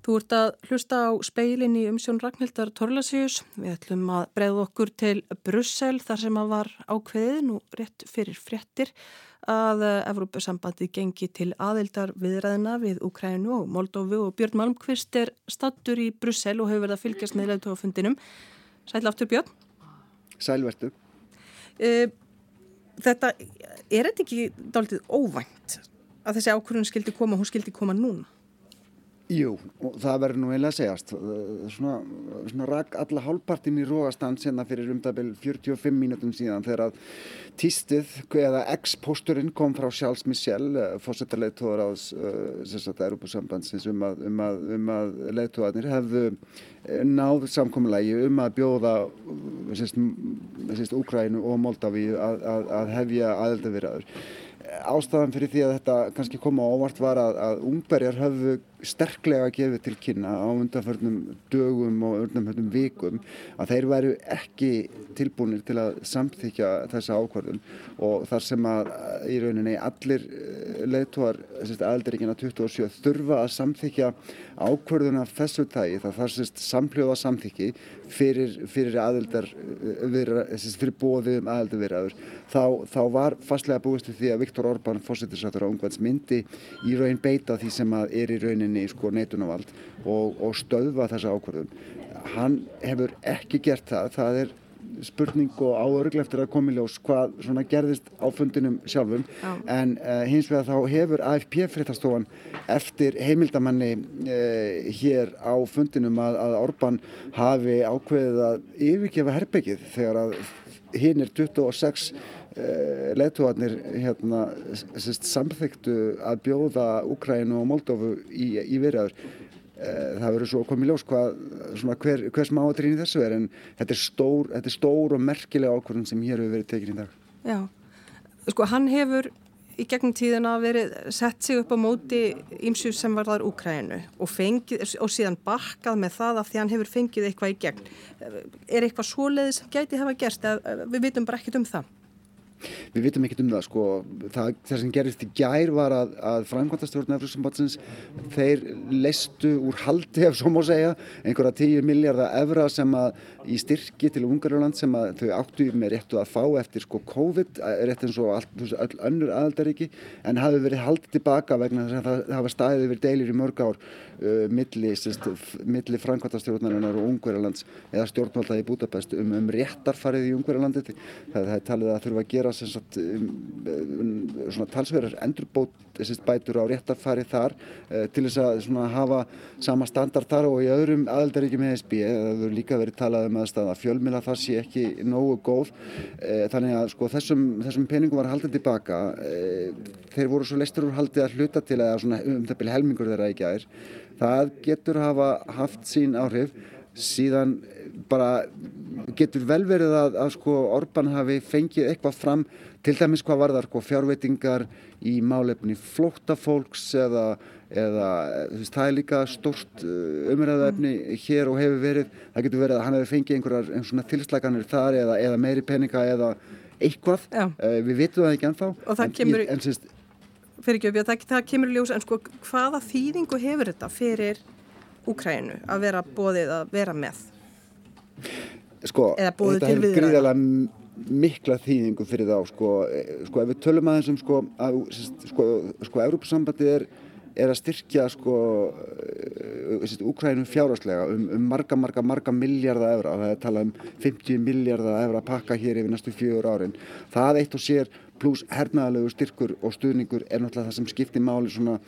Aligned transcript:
Þú 0.00 0.14
ert 0.16 0.32
að 0.32 0.46
hlusta 0.70 0.98
á 1.08 1.10
speilin 1.26 1.74
í 1.76 1.82
umsjón 1.90 2.20
Ragnhildar 2.22 2.70
Torlasíus. 2.72 3.42
Við 3.60 3.74
ætlum 3.74 4.06
að 4.16 4.30
breyða 4.38 4.62
okkur 4.62 4.92
til 4.96 5.16
Brussel 5.44 5.98
þar 6.00 6.22
sem 6.22 6.38
að 6.40 6.54
var 6.54 6.70
ákveðið 6.88 7.42
nú 7.44 7.58
rétt 7.76 8.06
fyrir 8.08 8.40
fréttir 8.40 8.94
að 9.50 9.84
Evrópusambandi 10.08 10.88
gengi 10.92 11.28
til 11.36 11.50
aðeildar 11.60 12.14
viðræðina 12.20 12.78
við 12.80 13.02
Ukrænu 13.04 13.52
og 13.58 13.68
Moldófu 13.72 14.22
og 14.26 14.34
Björn 14.40 14.56
Malmqvist 14.60 15.20
er 15.20 15.34
stattur 15.48 16.00
í 16.00 16.10
Brussel 16.12 16.60
og 16.60 16.72
hefur 16.72 16.86
verið 16.86 16.96
að 16.96 17.04
fylgjast 17.04 17.36
með 17.36 17.52
leðtófundinum. 17.54 18.16
Sæl 18.88 19.04
aftur 19.04 19.28
Björn. 19.28 19.52
Sælvertu. 20.40 20.92
Uh, 21.80 22.08
þetta, 23.00 23.34
er 23.92 24.08
þetta 24.08 24.24
ekki 24.24 24.50
dálítið 24.56 25.04
óvænt 25.12 25.80
að 26.24 26.36
þessi 26.36 26.52
ákvörðun 26.56 26.88
skildi 26.88 27.16
koma, 27.16 27.36
hún 27.36 27.48
skildi 27.48 27.72
koma 27.72 27.96
núna? 27.96 28.28
Jú, 29.30 29.52
það 30.02 30.16
verður 30.24 30.40
nú 30.42 30.48
eiginlega 30.50 30.72
að 30.72 30.78
segjast. 30.80 31.12
Svona, 31.70 31.98
svona 32.50 32.66
rak 32.66 32.96
alla 32.98 33.22
hálfpartin 33.22 33.78
í 33.78 33.84
rógastand 33.86 34.42
senna 34.42 34.64
fyrir 34.66 34.90
umdabil 34.90 35.28
45 35.38 35.94
mínutum 35.94 36.32
síðan 36.34 36.66
þegar 36.66 36.88
að 36.88 36.98
týstið 37.60 38.16
eða 38.40 38.64
ex-posturinn 38.74 39.52
kom 39.54 39.76
frá 39.78 39.86
Charles 39.94 40.26
Michel, 40.26 40.72
fórsettarleitóður 41.04 41.84
ás 41.84 42.08
sérstaklega 42.10 43.12
Europasambandsins 43.12 43.86
um 43.92 44.02
að, 44.08 44.26
um 44.26 44.44
að, 44.48 44.60
um 44.74 44.92
að 44.96 45.16
leitóðarnir 45.38 45.90
hefðu 45.94 46.26
náð 47.06 47.46
samkominnlægi 47.54 48.18
um 48.26 48.42
að 48.42 48.54
bjóða 48.58 48.94
sérst 49.78 50.98
Úkrænu 50.98 51.46
og 51.46 51.62
Moldavíu 51.62 52.18
að, 52.18 52.46
að 52.82 52.94
hefja 52.98 53.34
aðeldavirðaður. 53.36 54.08
Ástafan 54.70 55.32
fyrir 55.34 55.50
því 55.50 55.62
að 55.66 55.72
þetta 55.78 55.94
kannski 56.16 56.38
koma 56.40 56.66
ávart 56.70 57.00
var 57.02 57.18
að, 57.18 57.38
að 57.42 57.62
ungberjar 57.70 58.18
höfðu 58.20 58.52
sterklega 58.86 59.50
gefið 59.52 59.82
til 59.84 59.94
kynna 60.00 60.32
á 60.40 60.48
undanförnum 60.50 61.16
dögum 61.52 62.04
og 62.06 62.26
undanförnum 62.26 62.70
vikum 62.72 63.18
að 63.60 63.72
þeir 63.74 63.88
væru 63.90 64.12
ekki 64.36 64.70
tilbúinir 65.18 65.64
til 65.66 65.76
að 65.82 65.98
samþykja 66.08 66.70
þessa 66.92 67.18
ákvarðun 67.18 67.60
og 67.98 68.28
þar 68.30 68.46
sem 68.46 68.70
að 68.70 68.92
í 69.28 69.40
rauninni 69.42 69.76
allir 69.76 70.26
leðtúar 70.88 71.38
aðeldaríkina 71.60 72.34
27 72.38 73.00
þurfa 73.04 73.40
að 73.44 73.52
samþykja 73.56 74.10
ákvarðun 74.60 75.20
af 75.22 75.32
þessu 75.36 75.64
tægi 75.70 76.00
það 76.02 76.16
þar 76.18 76.32
sérst 76.34 76.62
samhljóða 76.64 77.16
samþykki 77.20 77.68
fyrir, 78.10 78.56
fyrir 78.70 78.98
aðeldar 79.02 79.48
fyrir 79.50 80.94
bóðið 81.00 81.40
um 81.40 81.50
aðeldarviraður 81.54 82.16
þá, 82.52 82.64
þá 82.92 83.02
var 83.16 83.36
fastlega 83.46 83.84
búist 83.84 84.10
því 84.10 84.32
að 84.34 84.42
Viktor 84.44 84.70
Orbán 84.70 85.02
fósittisrættur 85.04 85.66
á 85.66 85.70
ungvæðs 85.70 86.00
myndi 86.02 86.42
í 86.86 86.96
raun 86.98 87.20
beita 87.22 87.58
því 87.60 87.74
sem 87.74 87.96
að 87.96 88.16
er 88.22 88.34
í 88.34 88.40
rauninni 88.42 88.86
sko 88.90 89.12
neitunavald 89.14 89.70
og, 90.04 90.40
og 90.40 90.56
stöðva 90.58 91.08
þessa 91.10 91.34
ákvörðun. 91.34 91.70
Hann 92.34 92.60
hefur 92.82 93.14
ekki 93.26 93.60
gert 93.64 93.88
það, 93.88 94.10
það 94.16 94.40
er 94.44 94.56
spurning 95.04 95.50
og 95.62 95.76
áörgl 95.80 96.20
eftir 96.22 96.42
að 96.42 96.50
koma 96.52 96.72
í 96.72 96.76
ljós 96.76 96.98
hvað 97.04 97.36
gerðist 97.70 98.10
á 98.20 98.26
fundinum 98.34 98.78
sjálfum 98.88 99.24
Já. 99.40 99.52
en 99.76 99.96
uh, 100.00 100.24
hins 100.28 100.50
vegar 100.50 100.68
þá 100.68 100.90
hefur 100.92 101.24
AFP 101.24 101.60
fréttastofan 101.72 102.26
eftir 102.70 103.18
heimildamanni 103.20 103.92
uh, 103.96 104.90
hér 105.00 105.34
á 105.40 105.54
fundinum 105.70 106.20
að, 106.22 106.40
að 106.44 106.58
Orban 106.60 107.00
hafi 107.36 107.80
ákveðið 107.86 108.42
að 108.48 108.60
yfirgefa 108.90 109.38
herbyggið 109.38 109.86
þegar 109.94 110.22
að 110.24 110.36
hinn 111.00 111.24
er 111.24 111.32
26 111.38 112.12
Uh, 112.58 113.12
leðtúarnir 113.14 113.76
hérna, 114.02 114.40
samþyktu 114.98 115.92
að 116.26 116.40
bjóða 116.48 116.86
Ukrænu 117.06 117.60
og 117.60 117.68
Moldófu 117.70 118.08
í, 118.26 118.56
í 118.58 118.80
virðaður 118.82 119.14
uh, 119.14 119.59
það 119.80 120.34
verður 120.36 120.50
svo 120.52 120.62
komið 120.68 120.90
ljós 120.90 121.04
hvað, 121.08 121.36
svona, 121.80 121.98
hver, 122.04 122.24
hver 122.34 122.48
smáatrýn 122.48 122.96
í 122.96 123.00
þessu 123.00 123.22
er 123.24 123.36
en 123.38 123.46
þetta 123.78 123.94
er 123.94 124.00
stór, 124.00 124.50
þetta 124.54 124.70
er 124.70 124.76
stór 124.76 125.14
og 125.16 125.22
merkilega 125.24 125.76
ákvörðun 125.76 126.08
sem 126.10 126.24
hér 126.26 126.42
hefur 126.42 126.56
verið 126.56 126.72
tekin 126.72 126.92
í 126.92 126.98
dag. 126.98 127.14
Já, 127.48 127.58
sko 128.50 128.66
hann 128.68 128.88
hefur 128.92 129.30
í 129.80 129.86
gegnum 129.88 130.12
tíðina 130.16 130.56
verið 130.60 130.92
sett 131.14 131.40
sig 131.44 131.62
upp 131.62 131.72
á 131.72 131.78
móti 131.80 132.20
ímsu 132.60 132.92
sem 132.92 133.14
var 133.16 133.30
þar 133.30 133.46
Ukrænu 133.48 134.02
og, 134.18 134.28
fengið, 134.28 134.84
og 135.00 135.12
síðan 135.12 135.38
bakkað 135.46 136.02
með 136.02 136.18
það 136.18 136.42
af 136.42 136.50
því 136.50 136.60
hann 136.60 136.74
hefur 136.74 136.92
fengið 136.96 137.30
eitthvað 137.30 137.54
í 137.54 137.56
gegn. 137.64 137.88
Er 138.68 138.84
eitthvað 138.84 139.08
svoleiði 139.08 139.56
sem 139.56 139.72
gæti 139.72 140.02
hafa 140.02 140.16
gerst? 140.20 140.44
Við 140.90 141.08
vitum 141.08 141.28
bara 141.28 141.40
ekkit 141.40 141.60
um 141.62 141.66
það 141.68 141.88
Við 142.94 143.06
vitum 143.06 143.26
ekkert 143.26 143.42
um 143.44 143.50
það 143.54 143.64
sko, 143.66 143.86
það, 144.34 144.52
það 144.68 144.82
sem 144.82 144.92
gerist 144.94 145.24
í 145.24 145.28
gær 145.40 145.72
var 145.76 145.94
að, 145.96 146.14
að 146.32 146.46
framkvæmtastjórn 146.50 147.16
Efruðsumbatsins, 147.16 147.76
þeir 148.34 148.64
leistu 148.92 149.52
úr 149.70 149.78
haldi 149.84 150.26
ef 150.28 150.38
svo 150.38 150.52
má 150.52 150.60
segja, 150.66 150.94
einhverja 151.24 151.54
10 151.62 151.86
miljardar 151.86 152.34
evra 152.40 152.68
sem 152.72 152.94
að 152.98 153.20
í 153.50 153.58
styrki 153.60 154.10
til 154.12 154.26
Ungarland 154.28 154.76
sem 154.78 154.94
að 154.96 155.22
þau 155.22 155.30
áttu 155.38 155.68
með 155.72 155.94
réttu 155.94 156.20
að 156.20 156.30
fá 156.34 156.42
eftir 156.60 156.84
sko 156.84 157.00
COVID, 157.08 157.62
rétt 157.88 158.04
eins 158.06 158.20
og 158.20 158.44
öll 158.60 159.00
önnur 159.08 159.32
aðaldaríki, 159.34 159.90
en 160.28 160.40
hafi 160.40 160.60
verið 160.62 160.84
haldið 160.84 161.16
tilbaka 161.16 161.58
vegna 161.60 161.86
þess 161.88 162.00
að 162.00 162.08
það 162.10 162.38
hafa 162.38 162.54
staðið 162.54 162.86
yfir 162.88 163.02
deilir 163.06 163.32
í 163.32 163.36
mörg 163.40 163.62
ár 163.64 163.78
uh, 163.78 164.46
milli, 164.52 164.92
milli 165.64 166.00
framkvæmtastjórnarinnar 166.04 166.98
og 167.00 167.08
Ungarlands 167.08 167.66
eða 167.90 168.06
stjórnvalda 168.10 168.58
í 168.60 168.66
Budapest 168.66 169.14
um, 169.16 169.34
um 169.38 169.50
réttarfarið 169.54 170.30
í 170.30 170.34
Ungarlandi. 170.36 170.84
Það, 170.84 171.34
það 171.34 171.54
er 171.56 171.66
talið 171.70 171.92
að 171.94 172.02
þurfa 172.06 172.24
að 172.24 172.30
gera 172.34 172.49
sagt, 172.56 172.98
um, 173.00 173.28
um, 173.70 174.10
svona 174.50 174.70
talsverðar 174.72 175.16
endurbót 175.24 175.76
bætur 176.26 176.60
á 176.60 176.64
réttarfari 176.70 177.26
þar 177.28 177.54
uh, 177.54 178.06
til 178.14 178.24
þess 178.26 178.40
að 178.40 178.88
hafa 178.94 179.20
sama 179.60 179.88
standard 179.88 180.28
þar 180.30 180.48
og 180.48 180.62
í 180.64 180.70
öðrum 180.72 181.06
aðeldaríkjum 181.12 181.66
ESB 181.70 181.96
það 182.00 182.28
hefur 182.30 182.54
líka 182.56 182.80
verið 182.80 182.98
talað 183.00 183.28
um 183.30 183.40
að 183.42 183.72
fjölmila 183.82 184.22
það 184.24 184.40
sé 184.42 184.58
ekki 184.62 184.84
nógu 185.04 185.38
góð. 185.44 185.72
Uh, 186.20 186.46
þannig 186.52 186.76
að 186.80 186.92
sko, 186.94 187.10
þessum, 187.14 187.46
þessum 187.66 187.88
peningum 187.90 188.22
var 188.22 188.30
haldið 188.32 188.58
tilbaka 188.58 189.00
þeir 190.14 190.30
voru 190.30 190.46
svo 190.46 190.58
leistur 190.60 190.88
úr 190.88 190.96
haldið 190.96 191.24
að 191.24 191.34
hluta 191.38 191.64
til 191.64 191.80
að 191.84 192.06
um 192.20 192.46
það 192.48 192.56
byrja 192.60 192.76
helmingur 192.78 193.10
þeirra 193.10 193.28
ekki 193.32 193.46
aðeins 193.46 193.68
það 194.20 194.52
getur 194.64 195.00
hafa 195.00 195.30
haft 195.56 195.88
sín 195.88 196.16
áhrif. 196.18 196.52
Síðan 196.90 197.60
bara 198.08 198.44
getur 199.18 199.44
vel 199.48 199.62
verið 199.68 199.94
að, 199.96 200.18
að 200.22 200.34
sko 200.36 200.56
Orban 200.76 201.10
hafi 201.14 201.40
fengið 201.44 201.90
eitthvað 201.90 202.18
fram 202.18 202.44
til 202.84 202.94
dæmis 202.96 203.24
hvað 203.26 203.40
var 203.42 203.54
það 203.56 203.66
sko 203.68 203.82
fjárveitingar 203.84 204.66
í 205.04 205.18
málefni 205.24 205.76
flóttafólks 205.76 206.86
eða, 207.00 207.24
eða 207.68 208.08
veist, 208.54 208.72
það 208.74 208.86
er 208.86 208.96
líka 208.96 209.20
stort 209.28 209.84
uh, 209.84 210.32
umræðaefni 210.32 210.94
hér 211.26 211.50
og 211.52 211.60
hefur 211.60 211.82
verið. 211.84 212.18
Það 212.34 212.46
getur 212.46 212.64
verið 212.64 212.78
að 212.78 212.84
hann 212.86 212.98
hefur 212.98 213.12
fengið 213.14 213.38
einhverjar 213.38 213.88
svona 213.90 214.06
tilslaganir 214.12 214.68
þar 214.70 215.00
eða, 215.02 215.18
eða 215.28 215.40
meiri 215.44 215.64
peninga 215.66 216.04
eða 216.14 216.34
eitthvað, 216.80 217.26
uh, 217.36 217.50
við 217.84 218.04
vitum 218.04 218.24
það 218.24 218.36
ekki 218.36 218.48
ennþá 218.50 218.70
og 218.70 218.94
það 218.94 219.04
en, 219.04 219.16
kemur 219.18 219.42
en, 219.44 219.60
syns, 219.66 219.82
fyrirgjöf, 220.64 221.02
það, 221.04 221.26
það 221.34 221.44
kemur 221.52 221.74
ljós 221.74 221.92
en 221.92 222.04
sko 222.04 222.20
hvaða 222.48 222.80
þýðingu 222.86 223.42
hefur 223.44 223.72
þetta 223.72 223.92
fyrir 223.92 224.40
Úkrænu 225.08 225.54
að 225.64 225.84
vera 225.86 226.02
bóðið 226.04 226.50
að 226.52 226.72
vera 226.74 226.92
með 226.96 227.20
sko, 228.88 229.12
þetta 229.18 229.70
hefur 229.70 229.94
gríðarlega 229.96 230.34
mikla 231.10 231.56
þýðingu 231.64 232.04
fyrir 232.08 232.28
þá 232.28 232.48
sko, 232.50 232.72
sko 233.28 233.42
ef 233.42 233.52
við 233.52 233.62
tölum 233.64 233.88
aðeins 233.92 234.10
um 234.12 234.18
sko 234.20 234.42
að, 234.60 234.82
sko, 235.30 235.46
sko, 235.86 236.02
Európa-sambandið 236.04 236.74
er 236.74 236.90
er 237.38 237.50
að 237.52 237.60
styrkja 237.60 238.06
sko 238.10 238.36
Úkrænum 240.02 240.46
fjárháslega 240.48 241.06
um, 241.08 241.26
um 241.36 241.48
marga, 241.50 241.76
marga, 241.78 242.02
marga 242.02 242.34
miljardar 242.34 242.98
efra 242.98 243.16
það 243.20 243.34
er 243.34 243.40
talað 243.44 243.66
um 243.68 243.72
50 244.02 244.40
miljardar 244.44 244.98
efra 245.04 245.20
að 245.20 245.28
pakka 245.28 245.58
hér 245.60 245.80
yfir 245.80 245.92
næstu 245.92 246.14
fjögur 246.14 246.48
árin. 246.50 246.74
Það 247.14 247.40
eitt 247.42 247.56
og 247.56 247.64
sér 247.64 247.90
pluss 248.20 248.44
hernaðalegu 248.52 249.12
styrkur 249.14 249.54
og 249.60 249.74
stuðningur 249.76 250.26
er 250.28 250.42
náttúrulega 250.42 250.70
það 250.70 250.78
sem 250.80 250.90
skiptir 250.90 251.24
máli 251.24 251.52
svona 251.54 251.78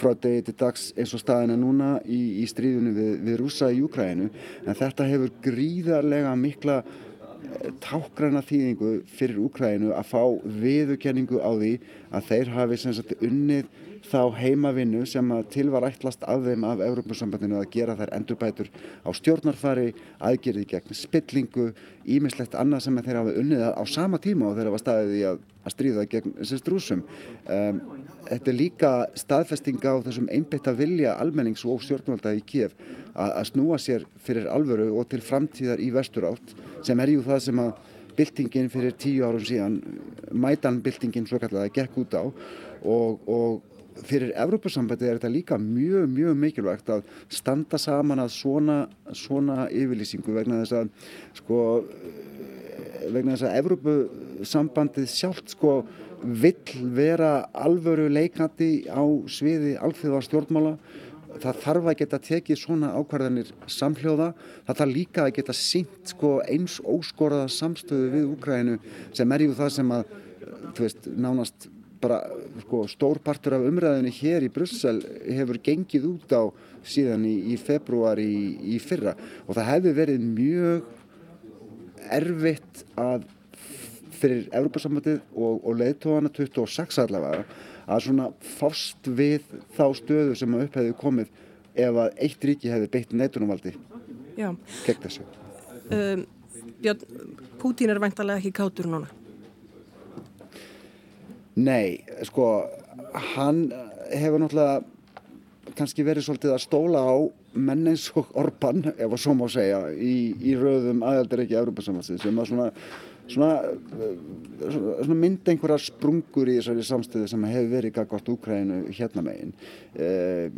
frá 0.00 0.12
degi 0.14 0.44
til 0.46 0.56
dags 0.60 0.86
eins 0.96 1.14
og 1.16 1.22
staðina 1.22 1.56
núna 1.60 1.90
í, 2.04 2.42
í 2.42 2.46
stríðunum 2.50 2.96
við, 2.96 3.12
við 3.26 3.38
rúsa 3.40 3.70
í 3.72 3.80
Júkrænu 3.80 4.28
en 4.28 4.78
þetta 4.78 5.08
hefur 5.10 5.34
gríðarlega 5.44 6.34
mikla 6.40 6.76
eh, 6.82 7.72
tákgræna 7.84 8.44
þýðingu 8.46 8.92
fyrir 9.16 9.42
Úkrænu 9.46 9.92
að 9.96 10.12
fá 10.12 10.22
viðukenningu 10.62 11.42
á 11.42 11.50
því 11.54 11.72
að 12.10 12.30
þeir 12.30 12.54
hafi 12.56 12.80
sagt, 12.84 13.16
unnið 13.20 13.70
þá 14.04 14.20
heimavinnu 14.36 15.04
sem 15.08 15.30
til 15.52 15.70
var 15.72 15.86
ætlast 15.88 16.24
af 16.28 16.44
þeim 16.44 16.64
af 16.68 16.82
Európa-sambandinu 16.84 17.58
að 17.60 17.70
gera 17.72 17.96
þær 17.98 18.12
endurbætur 18.18 18.70
á 19.02 19.10
stjórnarfari, 19.16 19.92
aðgerði 20.20 20.66
gegn 20.72 20.96
spillingu, 20.96 21.70
ímislegt 22.04 22.56
annað 22.58 22.86
sem 22.86 23.00
þeir 23.00 23.20
hafa 23.22 23.34
unnið 23.40 23.64
á 23.72 23.84
sama 23.88 24.20
tíma 24.22 24.50
og 24.50 24.58
þeir 24.58 24.70
hafa 24.70 24.82
staðið 24.82 25.16
í 25.16 25.24
að, 25.30 25.40
að 25.64 25.74
stríða 25.74 26.06
gegn 26.12 26.36
þessist 26.38 26.70
rúsum. 26.70 27.02
Um, 27.48 27.80
þetta 28.28 28.52
er 28.52 28.58
líka 28.60 28.92
staðfestinga 29.18 29.96
á 29.96 30.04
þessum 30.06 30.30
einbeitt 30.32 30.70
að 30.70 30.80
vilja 30.84 31.16
almennings 31.20 31.66
og 31.66 31.82
stjórnvalda 31.84 32.36
í 32.36 32.44
Kiev 32.46 32.76
að, 33.14 33.30
að 33.30 33.44
snúa 33.52 33.80
sér 33.82 34.06
fyrir 34.22 34.48
alvöru 34.52 34.92
og 34.96 35.10
til 35.10 35.22
framtíðar 35.24 35.82
í 35.82 35.92
vestur 35.94 36.28
átt 36.30 36.56
sem 36.86 37.00
er 37.02 37.16
jú 37.16 37.22
það 37.26 37.44
sem 37.48 37.62
að 37.62 37.76
byltingin 38.16 38.70
fyrir 38.72 38.94
tíu 38.96 39.24
árum 39.26 39.44
síðan, 39.44 39.80
mætanbyltingin 40.32 41.26
svo 41.28 41.40
kallega, 41.42 41.72
gekk 41.74 41.98
út 42.00 42.16
á 42.16 42.24
og, 42.24 43.26
og 43.28 43.75
fyrir 44.04 44.32
Evrópussambandi 44.36 45.08
er 45.08 45.18
þetta 45.18 45.32
líka 45.32 45.58
mjög, 45.60 46.08
mjög 46.12 46.36
mikilvægt 46.40 46.90
að 46.92 47.06
standa 47.32 47.78
saman 47.80 48.22
að 48.22 48.34
svona, 48.36 48.78
svona 49.16 49.66
yfirlýsingu 49.72 50.34
vegna 50.36 50.60
þess 50.62 50.76
að 50.80 50.90
sko, 51.40 51.60
vegna 53.14 53.36
þess 53.36 53.48
að 53.48 53.58
Evrópusambandið 53.62 55.08
sjálft 55.12 55.56
sko 55.56 55.78
vill 56.22 56.84
vera 56.96 57.46
alvöru 57.54 58.08
leikandi 58.10 58.86
á 58.88 59.04
sviði 59.30 59.76
alþjóða 59.80 60.22
stjórnmála 60.26 60.76
það 61.42 61.62
þarf 61.62 61.88
að 61.90 61.98
geta 62.00 62.20
tekið 62.22 62.60
svona 62.60 62.92
ákvarðanir 62.96 63.50
samhljóða, 63.70 64.30
það 64.66 64.78
þarf 64.80 64.92
líka 64.92 65.24
að 65.26 65.34
geta 65.38 65.56
sínt 65.56 66.12
sko, 66.12 66.36
eins 66.48 66.78
óskoraða 66.80 67.48
samstöðu 67.52 68.10
við 68.14 68.28
Úkrænu 68.32 68.76
sem 69.16 69.34
er 69.36 69.44
jú 69.44 69.56
það 69.58 69.72
sem 69.76 69.92
að, 69.96 70.14
þú 70.76 70.86
veist, 70.86 71.10
nánast 71.12 71.68
bara 72.06 72.20
sko, 72.64 72.84
stór 72.90 73.20
partur 73.24 73.58
af 73.58 73.66
umræðinu 73.66 74.12
hér 74.14 74.46
í 74.46 74.52
Brussel 74.52 75.00
hefur 75.26 75.60
gengið 75.68 76.08
út 76.14 76.34
á 76.34 76.42
síðan 76.86 77.26
í, 77.28 77.36
í 77.52 77.56
februar 77.60 78.20
í, 78.22 78.56
í 78.74 78.78
fyrra 78.82 79.16
og 79.46 79.56
það 79.56 79.70
hefði 79.72 79.94
verið 80.00 80.26
mjög 80.26 80.92
erfitt 82.16 82.84
að 83.00 83.26
fyrir 84.16 84.46
Európa-sambandið 84.54 85.18
og, 85.34 85.58
og 85.66 85.80
leðtóðana 85.80 86.30
26 86.32 87.02
allavega 87.02 87.44
að 87.86 88.06
svona 88.06 88.30
fást 88.56 89.10
við 89.18 89.44
þá 89.76 89.84
stöðu 89.98 90.38
sem 90.38 90.56
upp 90.58 90.78
hefði 90.78 90.94
komið 91.00 91.34
ef 91.76 92.00
að 92.04 92.22
eitt 92.24 92.48
ríki 92.48 92.72
hefði 92.72 92.90
beitt 92.92 93.12
neitunumvaldi 93.12 93.74
gegn 94.36 95.02
þessu. 95.04 95.26
Um, 95.92 96.24
Björn, 96.82 97.04
Pútín 97.60 97.92
er 97.92 98.00
væntalega 98.02 98.40
ekki 98.40 98.52
kátur 98.56 98.88
núna? 98.90 99.08
Nei, 101.56 102.04
sko, 102.28 102.50
hann 103.34 103.66
hefur 104.12 104.42
náttúrulega 104.42 104.84
kannski 105.76 106.04
verið 106.06 106.26
svolítið 106.26 106.54
að 106.54 106.62
stóla 106.62 107.00
á 107.02 107.16
menn 107.56 107.88
eins 107.88 108.06
og 108.16 108.28
Orban, 108.38 108.84
ef 108.92 109.08
að 109.08 109.20
svo 109.22 109.34
má 109.36 109.46
segja, 109.50 109.80
í, 109.92 110.36
í 110.36 110.54
rauðum 110.56 111.02
aðaldaríki 111.04 111.56
Európa-samvansið 111.58 112.20
sem 112.22 112.40
að 112.40 112.50
svona 112.52 112.68
svona, 113.30 113.58
svona 114.68 115.18
mynd 115.18 115.48
einhverjar 115.50 115.82
sprungur 115.82 116.50
í 116.50 116.58
þessari 116.60 116.84
samstöðu 116.86 117.30
sem 117.30 117.46
hefur 117.50 117.72
verið 117.74 117.94
gagvart 117.98 118.30
Úkrænu 118.36 118.80
hérna 118.94 119.24
megin. 119.26 119.54
Eh, 119.94 120.48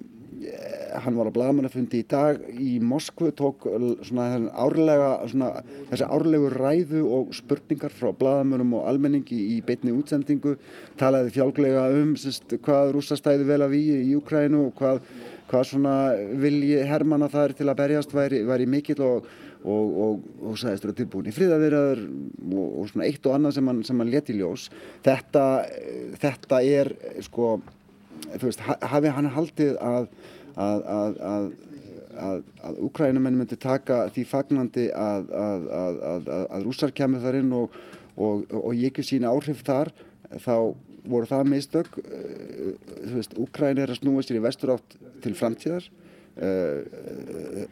hann 1.03 1.17
var 1.19 1.31
á 1.31 1.33
blagamannafundi 1.35 2.03
í 2.03 2.07
dag 2.09 2.39
í 2.59 2.77
Moskvu 2.85 3.31
tók 3.37 3.67
svona, 4.07 4.29
árlega, 4.55 5.11
svona, 5.31 5.65
þessi 5.91 6.07
árlegu 6.07 6.53
ræðu 6.55 7.03
og 7.17 7.33
spurningar 7.37 7.95
frá 7.95 8.13
blagamannum 8.17 8.77
og 8.79 8.87
almenningi 8.91 9.39
í 9.57 9.59
beitni 9.67 9.95
útsendingu 9.95 10.57
talaði 11.01 11.35
fjálglega 11.39 11.89
um 11.99 12.15
sest, 12.21 12.57
hvað 12.65 12.95
rúsastæði 12.97 13.49
vel 13.49 13.61
að 13.67 13.75
við 13.77 14.07
í 14.07 14.15
Úkrænu 14.19 14.69
og 14.69 14.79
hvað, 14.79 15.03
hvað 15.51 15.75
vilji 16.41 16.81
hermana 16.87 17.31
þar 17.33 17.57
til 17.59 17.69
að 17.69 17.79
berjast 17.83 18.15
væri, 18.15 18.45
væri 18.47 18.71
mikill 18.71 19.03
og 19.05 19.29
og, 19.67 19.97
og, 20.03 20.27
og 20.47 20.59
sagðist 20.61 20.85
vera 20.87 20.97
tilbúin 21.01 21.31
í 21.31 21.35
friðavirðar 21.35 22.03
og, 22.05 22.67
og 22.67 22.91
svona 22.93 23.09
eitt 23.09 23.27
og 23.27 23.35
annað 23.35 23.57
sem 23.57 23.71
hann, 23.71 23.81
hann 23.89 24.13
leti 24.13 24.37
ljós. 24.39 24.69
Þetta, 25.07 25.45
þetta 26.23 26.61
er 26.63 26.93
sko 27.27 27.57
veist, 28.43 28.61
hafi 28.65 29.15
hann 29.15 29.31
haldið 29.35 29.79
að 29.83 30.11
að, 30.59 30.85
að, 30.91 31.19
að 31.33 31.49
að, 32.19 32.41
að 32.67 32.79
Ukrænumenn 32.89 33.37
myndi 33.39 33.57
taka 33.63 34.09
því 34.11 34.25
fagnandi 34.27 34.89
að, 34.91 35.29
að, 35.31 36.31
að 36.51 36.65
rússar 36.67 36.91
kemur 36.91 37.23
þar 37.23 37.39
inn 37.39 37.53
og, 37.55 37.77
og, 38.17 38.43
og 38.51 38.73
ég 38.75 38.91
ekki 38.91 39.05
sína 39.07 39.31
áhrif 39.31 39.63
þar 39.67 39.93
þá 40.43 40.75
voru 41.09 41.29
það 41.31 41.53
meðstök 41.53 42.01
Ukræn 43.39 43.79
er 43.79 43.93
að 43.93 44.01
snúa 44.01 44.25
sér 44.27 44.41
í 44.41 44.43
vestur 44.49 44.75
átt 44.75 44.99
til 45.23 45.37
framtíðar 45.39 45.87
uh, 46.43 46.83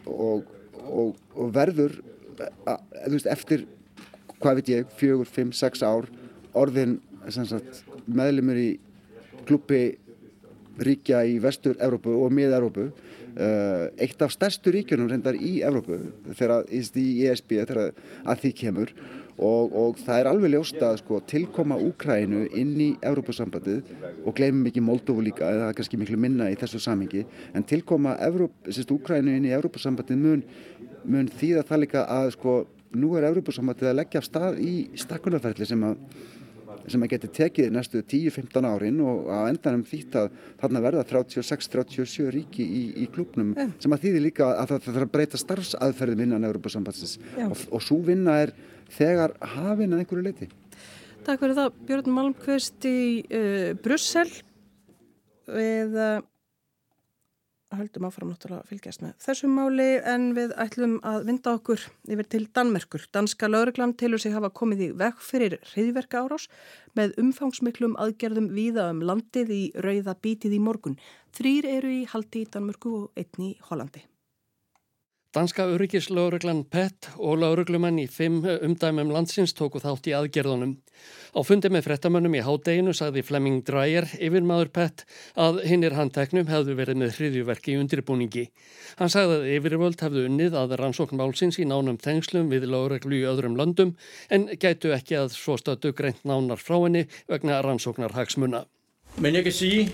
og 0.07 0.47
og, 0.87 1.17
verður 1.55 1.99
að, 2.69 2.83
veist, 3.13 3.29
eftir, 3.31 3.67
hvað 4.41 4.61
veit 4.61 4.73
ég, 4.73 4.91
fjögur, 4.99 5.29
fimm, 5.31 5.53
sex 5.57 5.83
ár 5.85 6.09
orðin 6.57 6.99
meðlumur 8.07 8.61
í 8.61 8.69
klubbi 9.49 9.97
ríkja 10.79 11.23
í 11.27 11.39
vestur 11.43 11.77
Evrópu 11.83 12.15
og 12.25 12.33
mið-Evrópu 12.37 12.89
uh, 12.89 13.87
eitt 13.97 14.23
af 14.23 14.35
stærstu 14.35 14.73
ríkjunum 14.75 15.11
reyndar 15.11 15.39
í 15.39 15.61
Evrópu 15.67 16.01
þegar 16.37 16.67
í 16.71 17.07
ESB 17.29 17.61
þegar 17.63 17.95
að 18.25 18.43
því 18.43 18.53
kemur. 18.63 18.93
Og, 19.37 19.75
og 19.77 19.99
það 20.01 20.19
er 20.19 20.29
alveg 20.31 20.53
ljósta 20.55 20.87
að 20.89 21.03
sko, 21.03 21.19
tilkoma 21.29 21.77
Úkrænu 21.77 22.47
inn 22.57 22.71
í 22.81 22.87
Evrópusambandið 23.05 23.91
og 24.25 24.33
gleymum 24.39 24.71
ekki 24.71 24.81
Moldófu 24.81 25.25
líka 25.27 25.51
það 25.51 25.65
er 25.67 25.77
kannski 25.77 25.99
miklu 26.01 26.17
minna 26.21 26.47
í 26.49 26.57
þessu 26.57 26.81
samhengi 26.81 27.27
en 27.53 27.67
tilkoma 27.69 28.15
Úkrænu 28.17 29.35
inn 29.37 29.45
í 29.45 29.53
Evrópusambandið 29.53 30.23
mun, 30.23 30.47
mun 31.05 31.29
þýða 31.29 31.67
það 31.69 31.83
líka 31.85 32.07
að 32.09 32.31
sko, 32.39 32.57
nú 32.97 33.13
er 33.19 33.29
Evrópusambandið 33.29 33.93
að 33.93 33.99
leggja 34.01 34.25
af 34.25 34.31
stað 34.31 34.59
í 34.65 34.73
stakkunarferðli 35.05 35.69
sem 35.69 35.85
að 35.85 36.01
sem 36.93 37.03
að 37.03 37.13
geti 37.15 37.31
tekið 37.41 37.73
næstu 37.75 38.03
10-15 38.03 38.69
árin 38.69 39.01
og 39.05 39.31
að 39.33 39.49
endanum 39.53 39.85
þýtt 39.87 40.19
að 40.21 40.29
þarna 40.61 40.83
verða 40.85 41.05
36-37 41.11 42.29
ríki 42.35 42.67
í, 42.67 42.83
í 43.03 43.07
klubnum 43.13 43.55
yeah. 43.57 43.73
sem 43.83 43.97
að 43.97 44.07
þýðir 44.07 44.25
líka 44.29 44.51
að 44.53 44.73
það 44.73 44.87
þarf 44.89 45.07
að 45.07 45.13
breyta 45.17 45.41
starfsaðferðum 45.43 46.25
innan 46.27 46.49
Európa-sambandsins 46.51 47.19
og, 47.49 47.57
og 47.71 47.85
svo 47.85 47.99
vinna 48.07 48.39
er 48.45 48.55
þegar 48.97 49.35
hafinn 49.57 49.97
að 49.97 50.05
einhverju 50.05 50.27
leiti. 50.29 50.51
Takk 51.27 51.43
fyrir 51.43 51.59
það 51.59 51.83
Björn 51.89 52.15
Malmqvist 52.15 52.87
í 52.87 52.99
uh, 53.25 53.73
Brussel 53.83 54.29
við 55.51 55.99
uh, 55.99 56.21
höldum 57.75 58.07
áfram 58.07 58.31
náttúrulega 58.31 58.63
að 58.63 58.71
fylgjast 58.71 59.03
með 59.03 59.15
þessum 59.25 59.55
máli 59.59 59.89
en 60.07 60.27
við 60.37 60.55
ætlum 60.63 60.97
að 61.07 61.27
vinda 61.29 61.55
okkur 61.59 61.83
yfir 62.07 62.29
til 62.31 62.43
Danmerkur. 62.55 63.07
Danska 63.13 63.51
lauruglan 63.51 63.97
tilur 63.99 64.23
sig 64.23 64.35
hafa 64.37 64.53
komið 64.55 64.85
í 64.87 64.91
vekk 65.03 65.23
fyrir 65.27 65.59
hriðverka 65.73 66.23
árás 66.23 66.49
með 66.99 67.17
umfangsmiklum 67.23 67.99
aðgerðum 68.01 68.53
víða 68.55 68.91
um 68.95 69.03
landið 69.11 69.55
í 69.57 69.63
rauða 69.83 70.15
bítið 70.23 70.59
í 70.59 70.63
morgun. 70.63 71.01
Þrýr 71.37 71.73
eru 71.79 71.97
í 72.01 72.05
haldi 72.13 72.47
í 72.47 72.51
Danmörku 72.51 72.99
og 73.03 73.19
einni 73.19 73.57
í 73.57 73.59
Hollandi. 73.69 74.07
Danska 75.37 75.67
öryggislauruglan 75.69 76.63
PET 76.73 77.11
og 77.21 77.43
lauruglumenn 77.43 77.99
í 78.01 78.07
fimm 78.09 78.39
umdæmum 78.41 79.11
landsins 79.13 79.53
tóku 79.53 79.83
þátt 79.83 80.09
í 80.09 80.15
aðgerðunum. 80.17 80.71
Á 81.37 81.41
fundi 81.45 81.69
með 81.69 81.85
frettamönnum 81.91 82.39
í 82.39 82.41
hádeginu 82.47 82.95
sagði 82.97 83.21
Flemming 83.29 83.61
Dreyer 83.69 84.09
yfir 84.17 84.47
maður 84.49 84.73
PET 84.79 85.05
að 85.37 85.61
hinnir 85.69 85.93
handteknum 85.99 86.49
hefðu 86.49 86.79
verið 86.81 87.01
með 87.03 87.15
hriðjuverki 87.19 87.75
í 87.75 87.77
undirbúningi. 87.83 88.47
Hann 88.97 89.13
sagði 89.13 89.37
að 89.43 89.49
yfirvöld 89.59 90.07
hefðu 90.07 90.25
unnið 90.31 90.57
að 90.57 90.77
rannsókn 90.81 91.21
málsins 91.21 91.61
í 91.61 91.69
nánum 91.69 92.01
tengslum 92.01 92.49
við 92.49 92.65
lauruglu 92.73 93.21
í 93.21 93.27
öðrum 93.29 93.61
löndum 93.61 93.93
en 94.33 94.49
gætu 94.57 94.97
ekki 94.97 95.21
að 95.21 95.35
svo 95.37 95.61
stötu 95.61 95.93
greint 95.93 96.25
nánar 96.25 96.65
frá 96.65 96.79
henni 96.79 97.11
vegna 97.29 97.61
rannsóknar 97.61 98.17
hagsmuna. 98.17 98.65
Men 99.21 99.37
ég 99.37 99.45
kan 99.45 99.61
sige 99.61 99.91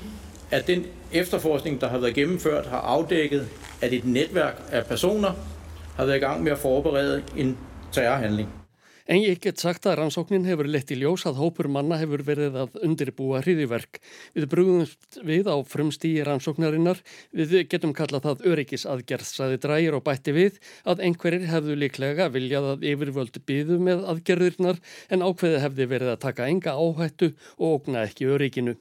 at 0.53 0.67
den 0.67 0.87
efterforskning, 1.13 1.81
der 1.81 1.89
har 1.89 1.99
været 1.99 2.15
gennemført, 2.15 2.67
har 2.67 2.79
afdækket, 2.79 3.49
at 3.81 3.93
et 3.93 4.05
netværk 4.05 4.63
af 4.73 4.87
personer 4.87 5.33
har 5.97 6.05
været 6.05 6.17
i 6.17 6.21
gang 6.21 6.43
med 6.43 6.53
at 6.53 6.59
forberede 6.59 7.23
en 7.37 7.59
terrorhandling. 7.93 8.49
En 9.07 9.19
ég 9.19 9.41
get 9.43 9.59
sagt 9.59 9.87
að 9.91 9.97
rannsóknin 9.99 10.45
hefur 10.47 10.69
lett 10.71 10.93
í 10.95 10.97
ljós 11.01 11.25
að 11.27 11.41
hópur 11.43 11.67
manna 11.69 11.97
hefur 11.99 12.23
verið 12.23 12.55
að 12.63 12.77
undirbúa 12.87 13.41
hriðiverk. 13.43 13.99
Við 14.37 14.47
brúðumst 14.53 15.19
við 15.27 15.51
á 15.51 15.57
frumstíi 15.67 16.23
rannsóknarinnar, 16.25 17.01
við 17.35 17.57
getum 17.73 17.97
kallað 17.99 18.29
það 18.29 18.47
öryggisaðgerð, 18.53 19.27
saði 19.27 19.59
drægir 19.65 19.99
og 19.99 20.05
bætti 20.07 20.37
við 20.37 20.63
að 20.87 21.03
einhverjir 21.09 21.51
hefðu 21.51 21.77
líklega 21.83 22.31
viljað 22.31 22.71
að 22.77 22.87
yfirvöld 22.93 23.43
byðu 23.51 23.81
með 23.83 24.07
aðgerðirnar 24.15 24.81
en 25.11 25.27
ákveði 25.27 25.61
hefði 25.67 25.91
verið 25.97 26.15
að 26.15 26.23
taka 26.29 26.49
enga 26.55 26.79
áhættu 26.79 27.33
og 27.59 27.81
ógna 27.81 28.07
ekki 28.07 28.31
örygginu. 28.31 28.79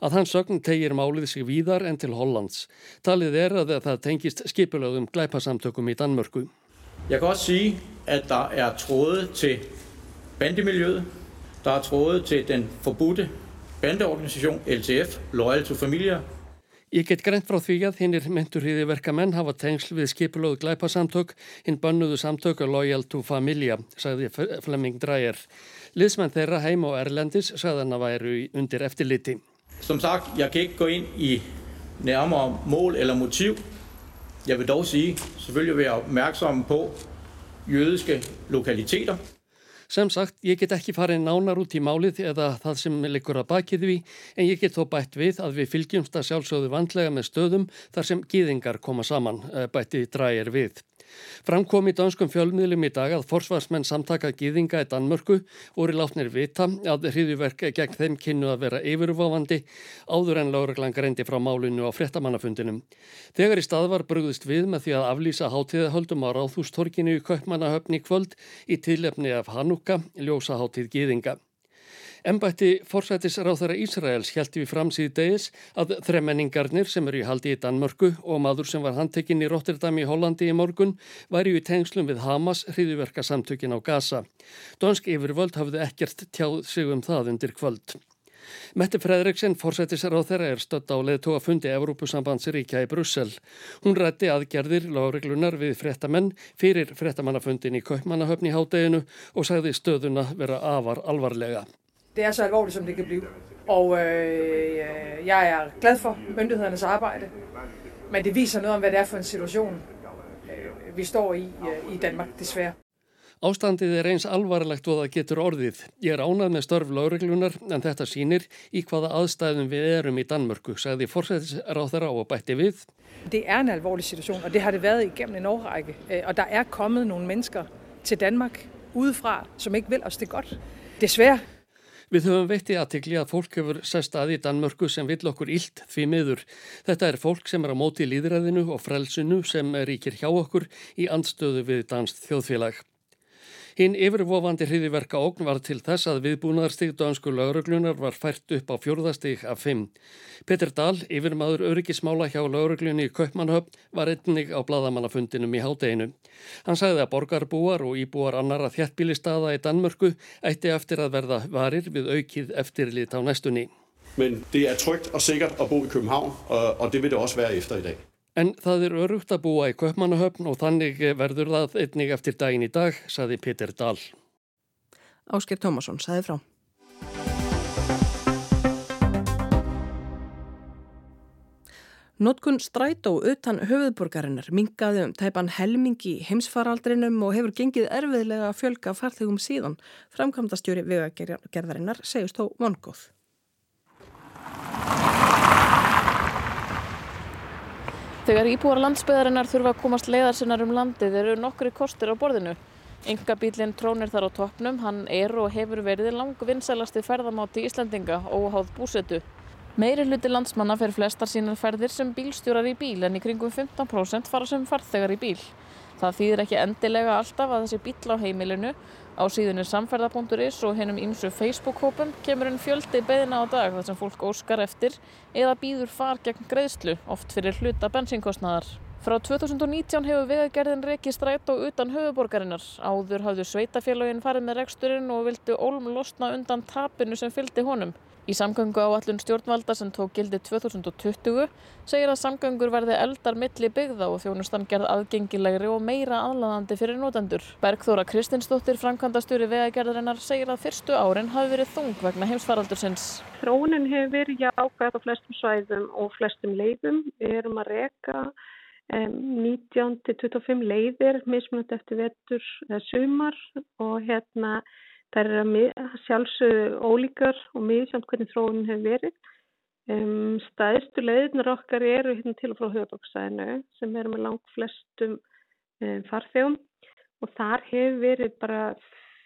Að 0.00 0.18
hans 0.18 0.34
sögn 0.34 0.62
tegir 0.64 0.94
málið 0.94 1.28
sig 1.30 1.46
víðar 1.46 1.86
en 1.86 1.98
til 1.98 2.12
Hollands. 2.16 2.66
Talið 3.02 3.38
er 3.44 3.56
að 3.62 3.76
það 3.84 4.02
tengist 4.08 4.44
skipulögum 4.50 5.08
glæpasamtökum 5.12 5.88
í 5.88 5.96
Danmörku. 5.98 6.46
Jeg 7.10 7.20
kan 7.20 7.28
også 7.28 7.44
sige, 7.44 7.76
at 8.06 8.28
der 8.28 8.58
er 8.64 8.76
tråde 8.78 9.26
til 9.34 9.58
bandemiljøet. 10.38 11.04
Der 11.64 11.70
er 11.70 11.82
tråde 11.82 12.22
til 12.22 12.48
den 12.48 12.68
forbudte 12.82 13.28
bandeorganisation 13.82 14.60
LTF, 14.66 15.18
Loyal 15.32 15.64
to 15.64 15.74
Familia. 15.74 16.20
Ég 16.92 17.06
get 17.08 17.22
greint 17.24 17.46
frá 17.48 17.56
því 17.56 17.78
að 17.88 18.00
hinnir 18.02 18.26
menturhýði 18.28 18.84
verkamenn 18.84 19.32
hafa 19.32 19.54
tengsl 19.56 19.94
við 19.96 20.10
skipulögu 20.12 20.58
glæpasamtök, 20.60 21.32
hinn 21.64 21.78
bannuðu 21.80 22.18
samtöku 22.20 22.68
Loyal 22.68 23.06
to 23.08 23.22
Familia, 23.24 23.78
sagði 23.96 24.28
Flemming 24.60 25.00
Dreyer. 25.00 25.38
Liðsmenn 25.96 26.34
þeirra 26.34 26.60
heim 26.60 26.84
og 26.84 26.98
Erlendis 27.00 27.48
sagðan 27.56 27.96
að 27.96 28.04
væru 28.04 28.34
undir 28.60 28.84
eftirliti. 28.84 29.38
Som 29.82 30.00
sagt, 30.00 30.38
jeg 30.38 30.50
kan 30.50 30.60
ikke 30.60 30.76
gå 30.76 30.86
ind 30.86 31.06
i 31.18 31.42
nærmere 32.00 32.58
mål 32.66 32.96
eller 32.96 33.14
motiv. 33.14 33.58
Jeg 34.46 34.58
vil 34.58 34.68
dog 34.68 34.86
sige, 34.86 35.18
selvfølgelig 35.38 35.76
være 35.76 35.92
opmærksomme 35.92 36.64
på 36.64 36.94
jødiske 37.68 38.22
lokaliteter. 38.48 39.16
Sem 39.88 40.10
sagt, 40.10 40.38
ég 40.40 40.56
get 40.56 40.72
ekki 40.72 40.94
farið 40.96 41.18
nánar 41.20 41.58
út 41.60 41.74
í 41.76 41.80
málið 41.84 42.22
eða 42.30 42.46
það 42.62 42.78
sem 42.80 42.94
likur 43.12 43.42
að 43.42 43.50
bakið 43.50 43.82
við 43.84 44.14
en 44.38 44.46
ég 44.46 44.60
get 44.62 44.72
þó 44.72 44.86
bætt 44.88 45.18
við 45.20 45.42
að 45.44 45.58
við 45.58 45.68
fylgjumst 45.74 46.16
að 46.16 46.28
sjálfsögðu 46.30 46.70
vandlega 46.72 47.12
með 47.12 47.26
stöðum 47.28 47.66
þar 47.92 48.08
sem 48.08 48.22
gýðingar 48.32 48.78
koma 48.80 49.04
saman, 49.04 49.42
eh, 49.52 49.66
bætti 49.68 50.06
drægir 50.08 50.48
við. 50.54 50.80
Framkom 51.46 51.90
í 51.90 51.94
danskum 51.98 52.30
fjölmiðlum 52.32 52.86
í 52.86 52.90
dag 52.94 53.12
að 53.16 53.26
forsvarsmenn 53.30 53.86
samtaka 53.86 54.30
gýðinga 54.38 54.84
í 54.84 54.88
Danmörku 54.90 55.40
voru 55.76 55.96
látnir 55.98 56.30
vita 56.32 56.68
að 56.88 57.08
hriðjuverk 57.10 57.66
gegn 57.74 57.98
þeim 57.98 58.18
kynnu 58.22 58.50
að 58.52 58.64
vera 58.66 58.82
yfirvofandi 58.92 59.62
áður 60.06 60.42
en 60.44 60.52
lauraglan 60.54 60.96
greindi 60.96 61.26
frá 61.28 61.38
málinu 61.42 61.86
á 61.86 61.90
frettamannafundinum. 61.92 62.82
Þegar 63.36 63.62
í 63.62 63.66
stað 63.66 63.90
var 63.92 64.06
brugðist 64.08 64.46
við 64.46 64.68
með 64.70 64.86
því 64.86 64.98
að 64.98 65.08
aflýsa 65.12 65.52
hátíðahöldum 65.52 66.26
á 66.26 66.28
Ráðhústorkinu 66.38 67.18
í 67.18 67.24
Kaupmannahöfni 67.26 68.02
kvöld 68.02 68.36
í 68.66 68.78
tilefni 68.78 69.34
af 69.34 69.50
Hanukka, 69.52 70.02
ljósaháttíð 70.14 70.92
gýðinga. 70.94 71.40
Embætti 72.22 72.76
forsætisráþara 72.86 73.74
Ísraels 73.82 74.28
held 74.36 74.54
við 74.54 74.68
fram 74.70 74.92
síð 74.94 75.08
degis 75.16 75.48
að 75.74 75.96
þremenningarnir 76.06 76.86
sem 76.86 77.08
eru 77.10 77.18
í 77.18 77.24
haldi 77.26 77.50
í 77.56 77.58
Danmörku 77.58 78.12
og 78.22 78.38
maður 78.44 78.68
sem 78.70 78.84
var 78.84 78.94
handtekinn 78.94 79.42
í 79.42 79.48
Rotterdam 79.50 79.98
í 79.98 80.04
Hollandi 80.06 80.46
í 80.46 80.54
morgun 80.54 80.94
væri 81.34 81.56
í 81.58 81.64
tengslum 81.66 82.06
við 82.06 82.22
Hamas 82.22 82.62
hriðiverka 82.68 83.26
samtökin 83.26 83.74
á 83.74 83.82
Gaza. 83.82 84.22
Donsk 84.78 85.10
yfirvöld 85.10 85.58
hafði 85.58 85.82
ekkert 85.82 86.28
tjáð 86.30 86.62
sig 86.70 86.94
um 86.94 87.02
það 87.02 87.34
undir 87.34 87.56
kvöld. 87.58 87.98
Mette 88.78 89.02
Fredriksson, 89.02 89.58
forsætisráþara, 89.58 90.54
er 90.54 90.62
stödd 90.62 90.94
á 90.94 90.98
leðtóa 91.02 91.42
fundi 91.42 91.74
Evrópusambandsríkja 91.74 92.86
í 92.86 92.90
Brussel. 92.90 93.30
Hún 93.82 93.98
rætti 93.98 94.30
aðgerðir 94.30 94.90
lágreglunar 94.94 95.58
við 95.58 95.74
frettamenn 95.82 96.32
fyrir 96.60 96.94
frettamannafundin 96.98 97.78
í 97.78 97.84
Kaupmannahöfni 97.86 98.54
hádeginu 98.54 99.04
og 99.34 99.46
sagði 99.48 99.74
stöðuna 99.78 100.28
vera 100.38 100.62
afar 100.76 101.02
alvarlega. 101.02 101.66
Det 102.16 102.24
er 102.24 102.30
så 102.30 102.44
alvorligt, 102.44 102.74
som 102.74 102.86
det 102.86 102.96
kan 102.96 103.04
blive. 103.04 103.22
Og 103.68 103.98
øh, 103.98 105.26
jeg 105.26 105.48
er 105.48 105.80
glad 105.80 105.98
for 105.98 106.18
myndighedernes 106.36 106.82
arbejde, 106.82 107.28
men 108.10 108.24
det 108.24 108.34
viser 108.34 108.60
noget 108.60 108.74
om, 108.74 108.80
hvad 108.80 108.90
det 108.90 108.98
er 108.98 109.04
for 109.04 109.16
en 109.16 109.24
situation, 109.24 109.82
øh, 110.44 110.96
vi 110.96 111.04
står 111.04 111.34
i 111.34 111.42
øh, 111.42 111.94
i 111.94 111.96
Danmark, 111.96 112.28
desværre. 112.38 112.72
Ástandið 113.42 113.96
er 113.98 114.06
eins 114.06 114.22
alvarlegt 114.22 114.86
og 114.86 115.00
það 115.00 115.08
getur 115.16 115.38
orðið. 115.42 115.78
Ég 116.04 116.12
er 116.14 116.20
ánað 116.22 116.52
með 116.54 116.62
störf 116.62 116.90
lágreglunar 116.94 117.56
en 117.74 117.82
þetta 117.82 118.04
sínir 118.06 118.44
í 118.70 118.84
hvaða 118.86 119.08
aðstæðum 119.18 119.66
við 119.72 119.86
erum 119.96 120.20
í 120.22 120.24
Danmörku, 120.30 120.76
sagði 120.78 121.08
forsætisráþara 121.10 122.10
og 122.14 122.28
bætti 122.30 122.54
við. 122.54 122.84
Det 123.32 123.42
er 123.42 123.64
en 123.64 123.72
alvorlig 123.74 124.06
situation, 124.06 124.38
og 124.44 124.54
det 124.54 124.62
har 124.62 124.70
det 124.70 124.82
været 124.82 125.02
igennem 125.08 125.40
en 125.40 125.46
årrække. 125.46 125.96
Øh, 126.10 126.22
og 126.24 126.36
der 126.36 126.44
er 126.44 126.62
kommet 126.62 127.06
nogle 127.06 127.26
mennesker 127.26 127.64
til 128.04 128.20
Danmark 128.20 128.68
udefra, 128.94 129.46
som 129.56 129.74
ikke 129.74 129.90
vil 129.90 130.04
os 130.04 130.16
det 130.16 130.28
godt. 130.28 130.58
Desværre 131.00 131.38
Við 132.12 132.26
höfum 132.28 132.48
veitti 132.50 132.74
aðtikli 132.76 133.16
að 133.16 133.30
fólk 133.30 133.54
hefur 133.56 133.78
sest 133.88 134.18
að 134.20 134.34
í 134.34 134.36
Danmörku 134.44 134.84
sem 134.92 135.08
vill 135.08 135.30
okkur 135.30 135.48
illt 135.48 135.80
því 135.88 136.04
miður. 136.12 136.42
Þetta 136.84 137.08
er 137.08 137.20
fólk 137.22 137.48
sem 137.48 137.64
er 137.64 137.72
á 137.72 137.80
móti 137.80 138.04
líðræðinu 138.04 138.66
og 138.68 138.84
frelsinu 138.84 139.40
sem 139.48 139.72
ríkir 139.88 140.20
hjá 140.20 140.28
okkur 140.28 140.68
í 141.00 141.08
andstöðu 141.08 141.64
við 141.70 141.86
danst 141.88 142.20
þjóðfélag. 142.26 142.82
Hinn 143.78 143.94
yfirvofandi 143.96 144.66
hriðiverka 144.68 145.16
ógn 145.16 145.46
var 145.48 145.58
til 145.64 145.78
þess 145.80 146.10
að 146.10 146.18
viðbúnaðarstig 146.26 146.90
dansku 146.98 147.32
lauruglunar 147.32 147.96
var 147.96 148.12
fært 148.12 148.52
upp 148.52 148.68
á 148.68 148.76
fjórðastig 148.76 149.46
af 149.48 149.62
fimm. 149.64 149.86
Petur 150.44 150.74
Dahl, 150.76 150.98
yfirmaður 151.08 151.64
öryggismála 151.70 152.28
hjá 152.28 152.42
lauruglunni 152.42 153.08
í 153.08 153.14
Kaupmannhöfn, 153.16 153.72
var 153.96 154.12
einnig 154.12 154.52
á 154.52 154.60
bladamannafundinum 154.60 155.56
í 155.56 155.64
hádeginu. 155.64 156.10
Hann 156.68 156.76
sagði 156.76 157.06
að 157.06 157.12
borgarbúar 157.16 157.86
og 157.88 157.96
íbúar 157.96 158.36
annara 158.42 158.68
þjættbílistada 158.74 159.56
í 159.56 159.62
Danmörku 159.64 160.12
ætti 160.44 160.74
eftir 160.76 161.00
að 161.00 161.16
verða 161.16 161.42
varir 161.48 161.88
við 161.88 162.12
aukið 162.12 162.52
eftirlit 162.60 163.16
á 163.16 163.24
næstunni. 163.24 163.70
Men 164.20 164.42
det 164.52 164.66
er 164.68 164.76
trygt 164.76 165.14
og 165.16 165.24
sikkert 165.24 165.56
at 165.56 165.68
bo 165.70 165.80
i 165.86 165.88
København, 165.88 166.34
og 166.52 166.88
det 166.92 167.00
vil 167.00 167.14
det 167.14 167.18
også 167.18 167.40
være 167.40 167.56
efter 167.56 167.80
i 167.80 167.92
dag. 167.92 168.08
En 168.32 168.54
það 168.56 168.86
er 168.86 168.94
örugt 169.04 169.32
að 169.34 169.42
búa 169.44 169.66
í 169.68 169.76
Kaupmannahöfn 169.76 170.46
og 170.48 170.56
þannig 170.62 171.02
verður 171.20 171.50
það 171.52 171.74
einnig 171.82 172.14
eftir 172.16 172.38
daginn 172.40 172.64
í 172.64 172.70
dag, 172.72 172.96
saði 173.04 173.36
Peter 173.36 173.74
Dahl. 173.76 173.98
Ásker 175.28 175.60
Tómasson 175.60 176.00
saði 176.00 176.24
frá. 176.30 176.38
Notkun 182.22 182.60
strætó 182.62 183.16
utan 183.26 183.58
höfuðborgarinnar 183.66 184.48
mingaði 184.54 185.00
um 185.08 185.14
tæpan 185.16 185.48
helmingi 185.50 186.20
heimsfaraldrinum 186.28 187.16
og 187.26 187.34
hefur 187.34 187.52
gengið 187.58 187.88
erfiðlega 187.90 188.48
að 188.48 188.60
fjölga 188.60 188.92
farþegum 188.94 189.40
síðan. 189.42 189.74
Framkvæmdastjóri 190.14 190.86
vegagerðarinnar 190.86 191.98
segist 192.06 192.38
þó 192.38 192.46
vongóð. 192.62 193.10
Þegar 198.22 198.46
íbúar 198.52 198.78
landsbyðarinnar 198.78 199.48
þurfa 199.50 199.70
að 199.72 199.78
komast 199.82 200.06
leiðarsinnar 200.06 200.62
um 200.62 200.70
landið 200.76 201.14
eru 201.18 201.32
nokkri 201.42 201.72
kostir 201.74 202.12
á 202.12 202.14
borðinu. 202.14 202.52
Engabílinn 203.10 203.72
trónir 203.74 204.12
þar 204.12 204.28
á 204.30 204.36
toppnum, 204.36 204.78
hann 204.78 205.00
er 205.10 205.34
og 205.42 205.48
hefur 205.50 205.82
verið 205.82 206.12
lang 206.14 206.36
vinsælasti 206.38 207.02
ferðamáti 207.02 207.64
Íslandinga 207.66 208.20
óháð 208.30 208.70
búsetu. 208.76 209.18
Meiri 209.74 210.06
hluti 210.06 210.30
landsmanna 210.30 210.76
fer 210.78 210.94
flestar 210.94 211.32
sínar 211.32 211.58
ferðir 211.58 211.90
sem 211.90 212.14
bílstjórar 212.14 212.70
í 212.70 212.76
bíl 212.78 213.02
en 213.02 213.18
í 213.18 213.24
kringum 213.24 213.50
15% 213.50 214.30
fara 214.30 214.46
sem 214.46 214.70
farþegar 214.70 215.16
í 215.16 215.18
bíl. 215.18 215.42
Það 215.98 216.18
þýðir 216.20 216.44
ekki 216.44 216.60
endilega 216.62 217.18
alltaf 217.18 217.50
að 217.50 217.66
þessi 217.66 217.82
bíl 217.88 218.14
á 218.14 218.22
heimilinu 218.22 218.74
Á 219.12 219.28
síðunni 219.28 219.60
samferða.is 219.68 220.62
og 220.64 220.78
hennum 220.78 220.96
ímsu 220.96 221.28
Facebook-hópum 221.36 222.14
kemur 222.24 222.48
einn 222.48 222.56
fjöldi 222.56 223.02
beðina 223.04 223.42
á 223.42 223.44
dag 223.44 223.74
þar 223.74 223.84
sem 223.84 223.98
fólk 223.98 224.22
óskar 224.24 224.62
eftir 224.64 224.96
eða 225.34 225.52
býður 225.60 225.92
far 225.92 226.20
gegn 226.24 226.48
greiðslu, 226.48 226.94
oft 227.12 227.34
fyrir 227.36 227.58
hluta 227.60 227.90
bensinkostnaðar. 227.92 228.70
Frá 229.04 229.18
2019 229.18 230.08
hefur 230.08 230.28
vegagerðin 230.30 230.86
reikið 230.86 231.16
stræt 231.18 231.52
og 231.52 231.60
utan 231.66 231.92
höfuborgarinnar. 231.92 232.64
Áður 232.80 233.26
hafðu 233.26 233.46
sveitafélagin 233.50 234.22
farið 234.24 234.46
með 234.46 234.60
reksturinn 234.62 235.12
og 235.12 235.26
vildu 235.26 235.58
ólm 235.58 235.92
losna 235.92 236.32
undan 236.32 236.64
tapinu 236.72 237.18
sem 237.18 237.34
fylgdi 237.34 237.66
honum. 237.66 237.92
Í 238.22 238.34
samgöngu 238.38 238.78
á 238.78 238.86
allun 238.86 239.18
stjórnvalda 239.18 239.74
sem 239.74 239.88
tók 239.90 240.12
gildi 240.14 240.38
2020 240.46 241.48
segir 241.90 242.10
að 242.12 242.20
samgöngur 242.20 242.70
verði 242.70 242.94
eldar 242.94 243.34
milli 243.34 243.66
byggða 243.74 244.06
og 244.12 244.20
þjónustan 244.22 244.66
gerð 244.70 244.86
aðgengilegri 244.92 245.66
og 245.66 245.82
meira 245.82 246.20
aðlaðandi 246.28 246.76
fyrir 246.78 247.00
nótendur. 247.00 247.42
Bergþóra 247.64 248.04
Kristinsdóttir, 248.06 248.78
framkvæmdastjóri 248.78 249.48
vegagerðarinnar, 249.50 250.22
segir 250.22 250.52
að 250.54 250.62
fyrstu 250.68 250.94
árin 250.94 251.32
hafi 251.34 251.50
verið 251.56 251.74
þung 251.74 251.98
vegna 252.04 252.30
heimsfaraldursins. 252.30 253.08
Þróunin 253.40 253.90
hefur 253.90 254.14
verið 254.14 254.46
jákvæð 254.46 254.94
á 254.94 255.04
flestum 255.08 255.38
svæðum 255.40 255.90
og 255.98 256.14
flestum 256.20 256.54
leiðum. 256.62 257.02
Við 257.18 257.36
erum 257.42 257.58
að 257.58 257.72
reka 257.74 258.22
19-25 258.92 260.62
leiðir, 260.62 261.22
mismunandi 261.26 261.74
eftir 261.74 262.04
vetur 262.04 262.48
eða 262.68 262.82
sumar 262.92 263.42
og 263.82 263.98
hérna 264.06 264.60
Það 265.12 265.34
er 265.36 265.98
sjálfsögðu 266.06 266.78
ólíkar 266.88 267.38
og 267.52 267.66
miðsamt 267.68 268.06
hvernig 268.08 268.30
þróunin 268.32 268.68
hefur 268.70 268.88
verið. 268.94 269.14
Um, 269.90 270.38
staðistu 270.52 271.02
leiðirnar 271.02 271.50
okkar 271.56 271.82
eru 271.82 272.14
hérna 272.14 272.36
til 272.38 272.52
og 272.52 272.60
frá 272.60 272.68
höfabóksæðinu 272.70 273.56
sem 273.80 273.96
eru 273.98 274.12
með 274.12 274.22
langt 274.28 274.52
flestum 274.54 275.16
um, 275.18 276.04
farþegum 276.06 276.54
og 277.22 277.32
þar 277.34 277.64
hefur 277.66 277.98
verið 278.04 278.36
bara 278.44 278.60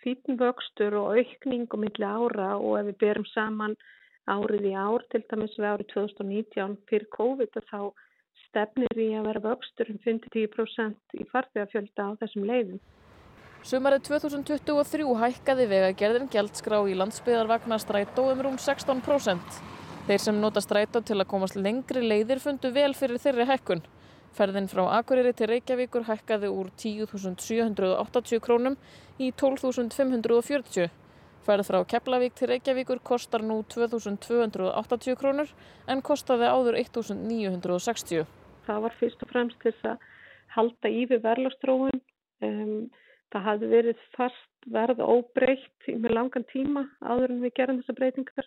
fítn 0.00 0.38
vöxtur 0.40 0.96
og 0.96 1.18
aukning 1.18 1.68
og 1.68 1.82
milli 1.82 2.08
ára 2.08 2.54
og 2.56 2.78
ef 2.80 2.88
við 2.88 2.98
berum 3.04 3.28
saman 3.34 3.76
árið 4.32 4.70
í 4.70 4.74
ár, 4.74 5.04
til 5.12 5.22
dæmis 5.30 5.54
við 5.58 5.68
árið 5.70 5.90
2019 5.92 6.76
fyrir 6.90 7.08
COVID 7.14 7.60
þá 7.70 7.80
stefnir 8.46 9.02
í 9.02 9.10
að 9.18 9.28
vera 9.28 9.44
vöxtur 9.50 9.90
um 9.92 10.00
5-10% 10.06 11.20
í 11.20 11.26
farþegafjölda 11.32 12.08
á 12.08 12.18
þessum 12.22 12.48
leiðum. 12.48 12.80
Sumarið 13.66 14.04
2023 14.06 15.04
hækkaði 15.18 15.64
vegagerðin 15.66 16.28
gjaldskrá 16.30 16.76
í 16.86 16.92
landsbyðarvagna 17.00 17.80
strætó 17.82 18.28
um 18.30 18.42
rúm 18.44 18.58
16%. 18.62 19.56
Þeir 20.06 20.20
sem 20.22 20.36
nota 20.38 20.60
strætó 20.62 21.00
til 21.02 21.16
að 21.16 21.26
komast 21.32 21.56
lengri 21.58 22.04
leiðir 22.04 22.38
fundu 22.38 22.68
vel 22.70 22.92
fyrir 22.94 23.18
þeirri 23.18 23.46
hækkun. 23.48 23.80
Ferðin 24.38 24.68
frá 24.70 24.84
Akureyri 25.00 25.32
til 25.34 25.48
Reykjavíkur 25.50 26.06
hækkaði 26.06 26.50
úr 26.54 26.68
10.780 26.78 28.44
krónum 28.44 28.76
í 29.18 29.32
12.540. 29.42 30.86
Ferð 31.48 31.66
frá 31.66 31.80
Keflavík 31.90 32.36
til 32.38 32.52
Reykjavíkur 32.52 33.00
kostar 33.02 33.42
nú 33.42 33.56
2.280 33.74 35.18
krónur 35.18 35.50
en 35.90 36.04
kostaði 36.06 36.52
áður 36.52 36.78
1.960. 36.84 38.30
Það 38.68 38.86
var 38.86 38.96
fyrst 39.02 39.26
og 39.26 39.34
fremst 39.34 39.58
til 39.66 39.74
að 39.82 40.06
halda 40.54 40.94
í 40.94 41.02
við 41.10 41.26
verðlastróun. 41.26 42.00
Um, 42.46 42.86
Það 43.36 43.44
hafði 43.44 43.68
verið 43.68 44.04
fast 44.16 44.68
verð 44.72 45.00
óbreytt 45.04 45.88
með 45.92 46.12
langan 46.16 46.44
tíma 46.48 46.86
áður 47.04 47.34
en 47.34 47.42
við 47.42 47.50
gerum 47.58 47.80
þessa 47.82 47.94
breytingar. 47.98 48.46